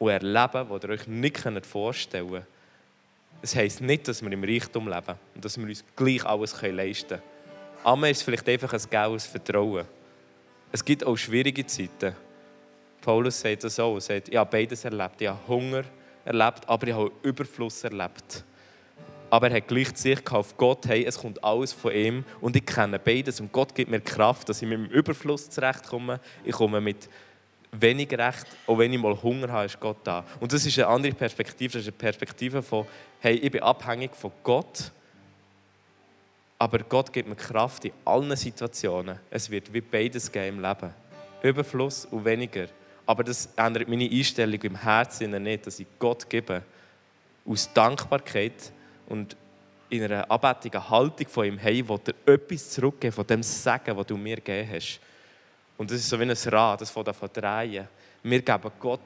und 0.00 0.08
erleben, 0.08 0.66
die 0.66 0.86
ihr 0.86 0.90
euch 0.90 1.06
nicht 1.06 1.66
vorstellen 1.66 2.30
könnt. 2.30 2.46
Das 3.42 3.54
heisst 3.54 3.80
nicht, 3.80 4.08
dass 4.08 4.22
wir 4.22 4.32
im 4.32 4.42
Reichtum 4.42 4.88
leben 4.88 5.14
und 5.34 5.44
dass 5.44 5.58
wir 5.58 5.66
uns 5.66 5.84
gleich 5.94 6.24
alles 6.24 6.60
leisten 6.60 7.08
können. 7.08 7.22
Amen 7.84 8.10
ist 8.10 8.22
vielleicht 8.22 8.48
einfach 8.48 8.72
ein 8.72 8.82
gaues 8.90 9.26
Vertrauen. 9.26 9.84
Es 10.72 10.84
gibt 10.84 11.04
auch 11.04 11.16
schwierige 11.16 11.66
Zeiten. 11.66 12.14
Paulus 13.00 13.40
sagt 13.40 13.64
das 13.64 13.78
auch. 13.78 13.94
Er 13.94 14.00
sagt, 14.00 14.28
ich 14.28 14.36
habe 14.36 14.50
beides 14.50 14.84
erlebt. 14.84 15.20
Ich 15.20 15.28
habe 15.28 15.38
Hunger 15.48 15.84
erlebt, 16.24 16.66
aber 16.66 16.86
ich 16.86 16.94
habe 16.94 17.12
Überfluss 17.22 17.84
erlebt. 17.84 18.44
Aber 19.30 19.48
er 19.48 19.56
hat 19.58 19.68
gleich 19.68 19.92
die 19.92 20.00
Sicht 20.00 20.30
auf 20.32 20.56
Gott, 20.56 20.86
hey, 20.86 21.04
es 21.04 21.18
kommt 21.18 21.42
alles 21.44 21.72
von 21.72 21.92
ihm 21.92 22.24
und 22.40 22.56
ich 22.56 22.66
kenne 22.66 22.98
beides. 22.98 23.40
Und 23.40 23.52
Gott 23.52 23.74
gibt 23.74 23.90
mir 23.90 24.00
Kraft, 24.00 24.48
dass 24.48 24.60
ich 24.60 24.68
mit 24.68 24.78
dem 24.78 24.86
Überfluss 24.86 25.48
zurechtkomme. 25.50 26.20
Ich 26.44 26.52
komme 26.52 26.80
mit 26.80 27.08
wenig 27.72 28.10
Recht, 28.12 28.46
auch 28.66 28.78
wenn 28.78 28.92
ich 28.92 29.00
mal 29.00 29.20
Hunger 29.22 29.50
habe, 29.50 29.66
ist 29.66 29.78
Gott 29.78 29.98
da. 30.04 30.24
Und 30.40 30.52
das 30.52 30.66
ist 30.66 30.78
eine 30.78 30.88
andere 30.88 31.12
Perspektive. 31.12 31.74
Das 31.74 31.82
ist 31.82 31.88
eine 31.88 31.96
Perspektive 31.96 32.62
von, 32.62 32.86
hey, 33.20 33.36
ich 33.36 33.50
bin 33.50 33.62
abhängig 33.62 34.14
von 34.14 34.32
Gott 34.42 34.90
aber 36.60 36.80
Gott 36.80 37.10
gibt 37.10 37.26
mir 37.26 37.36
Kraft 37.36 37.86
in 37.86 37.92
allen 38.04 38.36
Situationen. 38.36 39.18
Es 39.30 39.48
wird 39.48 39.72
wie 39.72 39.80
beides 39.80 40.30
geben 40.30 40.58
im 40.58 40.62
Leben. 40.62 40.92
Überfluss 41.42 42.04
und 42.04 42.26
weniger. 42.26 42.66
Aber 43.06 43.24
das 43.24 43.48
ändert 43.56 43.88
meine 43.88 44.04
Einstellung 44.04 44.60
im 44.60 44.76
Herzen 44.76 45.42
nicht, 45.42 45.66
dass 45.66 45.80
ich 45.80 45.86
Gott 45.98 46.28
gebe. 46.28 46.62
Aus 47.46 47.72
Dankbarkeit 47.72 48.72
und 49.06 49.38
in 49.88 50.04
einer 50.04 50.30
abhängigen 50.30 50.86
Haltung 50.90 51.28
von 51.28 51.46
ihm, 51.46 51.56
hey, 51.56 51.88
will 51.88 51.98
er 52.04 52.34
etwas 52.34 52.68
zurückgeben 52.68 53.14
von 53.14 53.26
dem 53.26 53.42
Segen, 53.42 53.96
das 53.96 54.06
du 54.06 54.18
mir 54.18 54.36
gegeben 54.36 54.68
hast. 54.70 55.00
Und 55.80 55.90
das 55.90 55.96
ist 55.96 56.10
so 56.10 56.20
wie 56.20 56.24
ein 56.24 56.30
Rad, 56.30 56.82
das 56.82 56.90
von 56.90 57.02
davon 57.02 57.30
drehen. 57.32 57.88
Wir 58.22 58.42
geben 58.42 58.70
Gott 58.78 59.00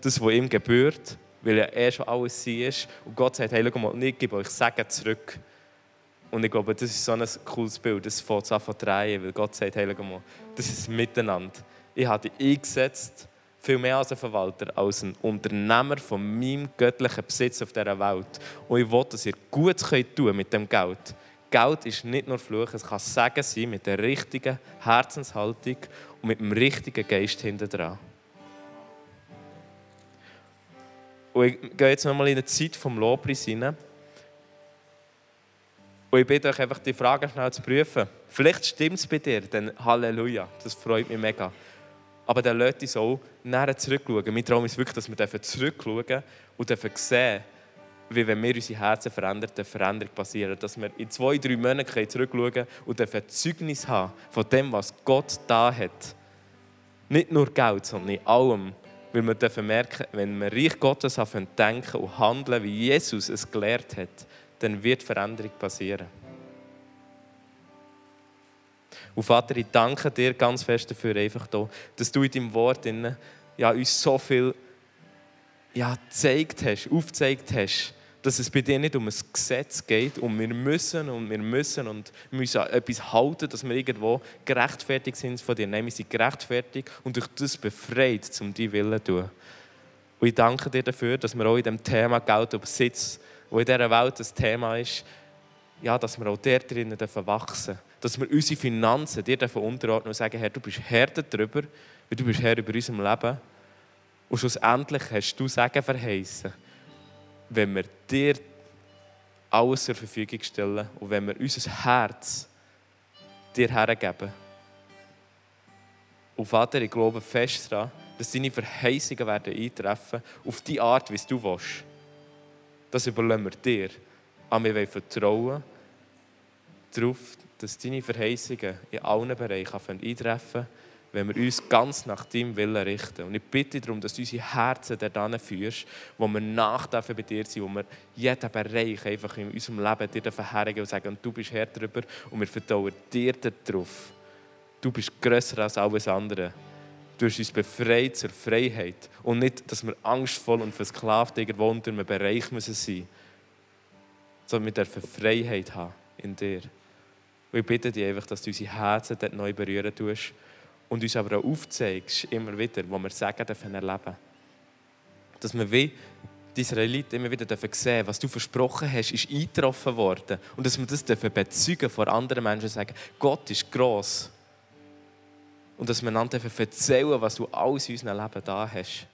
das, 0.00 0.20
was 0.20 0.32
ihm 0.32 0.48
gebührt, 0.48 1.18
weil 1.42 1.58
er 1.58 1.76
eh 1.76 1.90
schon 1.90 2.06
alles 2.06 2.46
ist. 2.46 2.88
Und 3.04 3.16
Gott 3.16 3.34
sagt, 3.34 3.50
hey, 3.50 3.68
schau 3.68 3.80
mal, 3.80 4.00
ich 4.00 4.16
gebe 4.16 4.36
euch 4.36 4.48
Segen 4.48 4.88
zurück. 4.88 5.40
Und 6.30 6.44
ich 6.44 6.52
glaube, 6.52 6.72
das 6.72 6.88
ist 6.88 7.04
so 7.04 7.10
ein 7.10 7.24
cooles 7.44 7.80
Bild. 7.80 8.06
Das 8.06 8.20
fängt 8.20 8.46
zu 8.46 8.60
drehen, 8.78 9.24
weil 9.24 9.32
Gott 9.32 9.56
sagt, 9.56 9.74
hey, 9.74 9.92
mal, 9.92 10.22
das 10.54 10.68
ist 10.68 10.88
Miteinander. 10.88 11.58
Ich 11.96 12.06
habe 12.06 12.28
dich 12.28 12.54
eingesetzt, 12.54 13.26
viel 13.58 13.78
mehr 13.78 13.96
als 13.96 14.12
ein 14.12 14.18
Verwalter, 14.18 14.70
als 14.78 15.02
ein 15.02 15.16
Unternehmer 15.20 15.96
von 15.96 16.22
meinem 16.22 16.68
göttlichen 16.76 17.24
Besitz 17.24 17.60
auf 17.60 17.72
dieser 17.72 17.98
Welt. 17.98 18.38
Und 18.68 18.80
ich 18.80 18.88
will, 18.88 19.04
dass 19.10 19.26
ihr 19.26 19.34
gut 19.50 19.82
könnt 19.82 20.16
mit 20.16 20.52
dem 20.52 20.68
Geld. 20.68 21.16
Geld 21.50 21.86
ist 21.86 22.04
nicht 22.04 22.28
nur 22.28 22.38
Fluch, 22.38 22.74
es 22.74 22.84
kann 22.84 22.98
Segen 22.98 23.42
sein 23.42 23.70
mit 23.70 23.86
der 23.86 23.98
richtigen 23.98 24.58
Herzenshaltung 24.80 25.76
und 26.20 26.28
mit 26.28 26.40
dem 26.40 26.52
richtigen 26.52 27.06
Geist 27.06 27.40
hinter 27.40 27.66
dran. 27.66 27.98
Und 31.32 31.46
ich 31.46 31.76
gehe 31.76 31.90
jetzt 31.90 32.04
nochmal 32.04 32.28
in 32.28 32.34
eine 32.34 32.44
Zeit 32.44 32.76
vom 32.76 32.98
Lobpreis 32.98 33.44
hinein. 33.44 33.76
Und 36.10 36.18
ich 36.18 36.26
bitte 36.26 36.48
euch 36.48 36.58
einfach, 36.58 36.78
die 36.78 36.92
Frage 36.92 37.28
schnell 37.28 37.52
zu 37.52 37.62
prüfen. 37.62 38.08
Vielleicht 38.28 38.66
stimmt 38.66 38.98
es 38.98 39.06
bei 39.06 39.18
dir, 39.18 39.42
dann 39.42 39.72
Halleluja, 39.84 40.48
das 40.62 40.74
freut 40.74 41.08
mich 41.08 41.18
mega. 41.18 41.52
Aber 42.26 42.42
dann 42.42 42.58
lässt 42.58 42.82
uns 42.82 42.96
auch 42.96 43.20
näher 43.42 43.76
zurückschauen. 43.76 44.34
Mein 44.34 44.44
Traum 44.44 44.64
ist 44.64 44.76
wirklich, 44.76 44.94
dass 44.94 45.08
wir 45.08 45.42
zurückschauen 45.42 46.22
und 46.56 46.98
sehen, 46.98 47.42
wie 48.10 48.26
wenn 48.26 48.42
wir 48.42 48.54
unsere 48.54 48.80
Herzen 48.80 49.12
verändern, 49.12 49.50
eine 49.54 49.64
Veränderung 49.64 50.14
passiert. 50.14 50.62
Dass 50.62 50.80
wir 50.80 50.90
in 50.96 51.10
zwei, 51.10 51.38
drei 51.38 51.56
Monaten 51.56 52.08
zurückschauen 52.08 52.66
und 52.86 53.00
ein 53.00 53.28
Zeugnis 53.28 53.86
haben 53.86 54.12
von 54.30 54.48
dem, 54.48 54.72
was 54.72 54.94
Gott 55.04 55.40
da 55.46 55.72
hat. 55.72 56.14
Nicht 57.08 57.32
nur 57.32 57.52
Geld, 57.52 57.86
sondern 57.86 58.10
in 58.10 58.26
allem. 58.26 58.72
Weil 59.12 59.22
wir 59.22 59.34
dürfen 59.34 59.66
merken, 59.66 60.06
wenn 60.12 60.38
wir 60.38 60.52
Reich 60.52 60.78
Gottes 60.78 61.18
denken 61.56 61.96
und 61.96 62.18
handeln, 62.18 62.62
wie 62.62 62.88
Jesus 62.88 63.28
es 63.28 63.50
gelehrt 63.50 63.96
hat, 63.96 64.26
dann 64.58 64.82
wird 64.82 65.02
Veränderung 65.02 65.52
passieren. 65.58 66.06
Und 69.14 69.22
Vater, 69.22 69.56
ich 69.56 69.66
danke 69.72 70.10
dir 70.10 70.34
ganz 70.34 70.62
fest 70.62 70.90
dafür, 70.90 71.16
einfach 71.16 71.46
da, 71.46 71.68
dass 71.96 72.12
du 72.12 72.22
in 72.22 72.30
deinem 72.30 72.54
Wort 72.54 72.86
in, 72.86 73.16
ja, 73.56 73.70
uns 73.70 74.00
so 74.00 74.18
viel 74.18 74.54
ja, 75.74 75.96
gezeigt 76.08 76.64
hast, 76.64 76.90
aufgezeigt 76.90 77.52
hast, 77.52 77.94
dass 78.28 78.38
es 78.38 78.50
bei 78.50 78.60
dir 78.60 78.78
nicht 78.78 78.94
um 78.94 79.08
ein 79.08 79.14
Gesetz 79.32 79.86
geht 79.86 80.18
und 80.18 80.38
wir 80.38 80.48
müssen 80.48 81.08
und 81.08 81.30
wir 81.30 81.38
müssen 81.38 81.88
und 81.88 82.12
müssen 82.30 82.60
etwas 82.60 83.10
halten, 83.10 83.48
dass 83.48 83.66
wir 83.66 83.74
irgendwo 83.74 84.20
gerechtfertigt 84.44 85.16
sind 85.16 85.40
von 85.40 85.54
dir. 85.54 85.66
Nein, 85.66 85.86
wir 85.86 85.92
sind 85.92 86.10
gerechtfertigt 86.10 86.90
und 87.04 87.16
durch 87.16 87.26
das 87.28 87.56
befreit, 87.56 88.30
um 88.42 88.52
deinen 88.52 88.72
Willen 88.72 88.98
zu 89.02 89.12
tun. 89.12 89.30
Und 90.20 90.28
ich 90.28 90.34
danke 90.34 90.68
dir 90.68 90.82
dafür, 90.82 91.16
dass 91.16 91.34
wir 91.34 91.46
auch 91.46 91.56
in 91.56 91.62
dem 91.62 91.82
Thema 91.82 92.18
Geld 92.18 92.52
und 92.52 92.60
Besitz 92.60 93.18
wo 93.48 93.60
in 93.60 93.64
dieser 93.64 93.88
Welt 93.88 94.20
das 94.20 94.34
Thema 94.34 94.76
ist, 94.76 95.06
ja, 95.80 95.96
dass 95.96 96.18
wir 96.18 96.26
auch 96.26 96.36
dort 96.36 96.70
drinnen 96.70 96.98
wachsen 97.00 97.74
dürfen. 97.74 97.78
Dass 98.02 98.20
wir 98.20 98.30
unsere 98.30 98.60
Finanzen 98.60 99.24
dir 99.24 99.38
unterordnen 99.54 100.08
und 100.08 100.14
sagen, 100.14 100.38
Herr, 100.38 100.50
du 100.50 100.60
bist 100.60 100.80
Herr 100.86 101.06
darüber, 101.06 101.62
weil 101.62 102.16
du 102.16 102.24
bist 102.24 102.42
Herr 102.42 102.58
über 102.58 102.74
unserem 102.74 103.02
Leben. 103.02 103.38
Und 104.28 104.36
schlussendlich 104.36 105.02
hast 105.10 105.34
du 105.36 105.48
Sagen 105.48 105.82
verheißen, 105.82 106.52
wenn 107.50 107.74
wir 107.74 107.84
dir 108.10 108.34
alles 109.50 109.84
zur 109.84 109.94
Verfügung 109.94 110.42
stellen 110.42 110.88
und 111.00 111.10
wenn 111.10 111.26
wir 111.26 111.40
unser 111.40 111.84
Herz 111.84 112.48
dir 113.56 113.70
hergeben. 113.70 114.32
Und 116.36 116.46
Vater, 116.46 116.80
ich 116.80 116.90
glaube 116.90 117.20
fest 117.20 117.72
daran, 117.72 117.90
dass 118.16 118.30
deine 118.30 118.50
Verheißungen 118.50 119.26
werden 119.26 119.54
eintreffen 119.54 120.22
auf 120.44 120.60
die 120.60 120.80
Art, 120.80 121.10
wie 121.10 121.20
du 121.28 121.42
willst. 121.42 121.84
Das 122.90 123.06
überlassen 123.06 123.44
wir 123.44 123.50
dir. 123.50 123.90
Aber 124.50 124.64
wir 124.64 124.74
wollen 124.74 124.86
vertrauen 124.86 125.62
darauf, 126.94 127.36
dass 127.58 127.76
deine 127.78 128.02
Verheißungen 128.02 128.78
in 128.90 128.98
allen 129.00 129.36
Bereichen 129.36 130.00
eintreffen 130.02 130.66
wenn 131.18 131.34
wir 131.34 131.44
uns 131.44 131.68
ganz 131.68 132.06
nach 132.06 132.24
deinem 132.24 132.54
Willen 132.56 132.76
richten. 132.76 133.24
Und 133.24 133.34
ich 133.34 133.42
bitte 133.42 133.80
darum, 133.80 134.00
dass 134.00 134.14
du 134.14 134.22
unsere 134.22 134.42
Herzen 134.54 134.98
dorthin 134.98 135.38
führst, 135.38 135.86
wo 136.16 136.28
wir 136.28 136.40
nach 136.40 136.86
bei 136.86 137.00
dir 137.22 137.44
sind, 137.44 137.62
wo 137.62 137.68
wir 137.68 137.84
jeden 138.16 138.50
Bereich 138.50 139.04
einfach 139.06 139.36
in 139.36 139.50
unserem 139.50 139.82
Leben 139.82 140.10
dir 140.10 140.32
verherrigen 140.32 140.80
und 140.80 140.88
sagen, 140.88 141.18
du 141.20 141.32
bist 141.32 141.52
Herr 141.52 141.66
darüber 141.66 142.02
und 142.30 142.40
wir 142.40 142.46
vertrauen 142.46 142.92
dir 143.12 143.32
darauf. 143.32 144.10
Du 144.80 144.90
bist 144.92 145.20
grösser 145.20 145.58
als 145.58 145.76
alles 145.76 146.06
andere. 146.08 146.52
Du 147.18 147.26
hast 147.26 147.38
uns 147.38 147.50
befreit 147.50 148.16
zur 148.16 148.30
Freiheit. 148.30 149.08
Und 149.24 149.40
nicht, 149.40 149.70
dass 149.70 149.84
wir 149.84 149.96
angstvoll 150.04 150.60
und 150.60 150.72
versklavt 150.72 151.36
irgendwo 151.36 151.68
unter 151.68 151.90
einem 151.90 152.06
Bereich 152.06 152.52
müssen 152.52 152.74
sein 152.74 153.08
sondern 154.48 154.66
wir 154.66 154.72
dürfen 154.72 155.02
Freiheit 155.02 155.74
haben 155.74 155.92
in 156.16 156.34
dir. 156.34 156.62
Und 157.52 157.58
ich 157.60 157.66
bitte 157.66 157.92
dich 157.92 158.04
einfach, 158.04 158.26
dass 158.26 158.42
du 158.42 158.50
unsere 158.50 158.72
Herzen 158.72 159.16
dort 159.20 159.34
neu 159.34 159.52
berühren 159.52 159.94
tust 159.94 160.32
und 160.88 161.02
uns 161.02 161.16
aber 161.16 161.38
auch 161.38 161.44
aufzeigst, 161.44 162.24
immer 162.24 162.56
wieder, 162.56 162.82
wo 162.88 162.98
wir 162.98 163.10
sagen 163.10 163.44
dürfen 163.44 163.74
erleben. 163.74 164.16
Dass 165.40 165.54
wir 165.54 165.70
wie 165.70 165.92
die 166.56 166.62
Israeliten 166.62 167.16
immer 167.16 167.30
wieder 167.30 167.44
dürfen 167.44 167.72
sehen 167.72 168.06
was 168.06 168.18
du 168.18 168.26
versprochen 168.26 168.90
hast, 168.92 169.12
ist 169.12 169.30
eingetroffen 169.30 169.96
worden. 169.96 170.38
Und 170.56 170.66
dass 170.66 170.78
wir 170.78 170.86
das 170.86 171.04
dürfen 171.04 171.32
bezeugen 171.32 171.90
vor 171.90 172.08
anderen 172.08 172.42
Menschen 172.44 172.68
sagen, 172.68 172.94
Gott 173.18 173.50
ist 173.50 173.70
gross. 173.70 174.30
Und 175.76 175.88
dass 175.88 176.02
wir 176.02 176.08
einander 176.08 176.40
erzählen 176.42 177.20
was 177.20 177.36
du 177.36 177.46
alles 177.46 177.88
in 177.88 177.94
unserem 177.94 178.16
Leben 178.16 178.42
da 178.44 178.68
hast. 178.72 179.06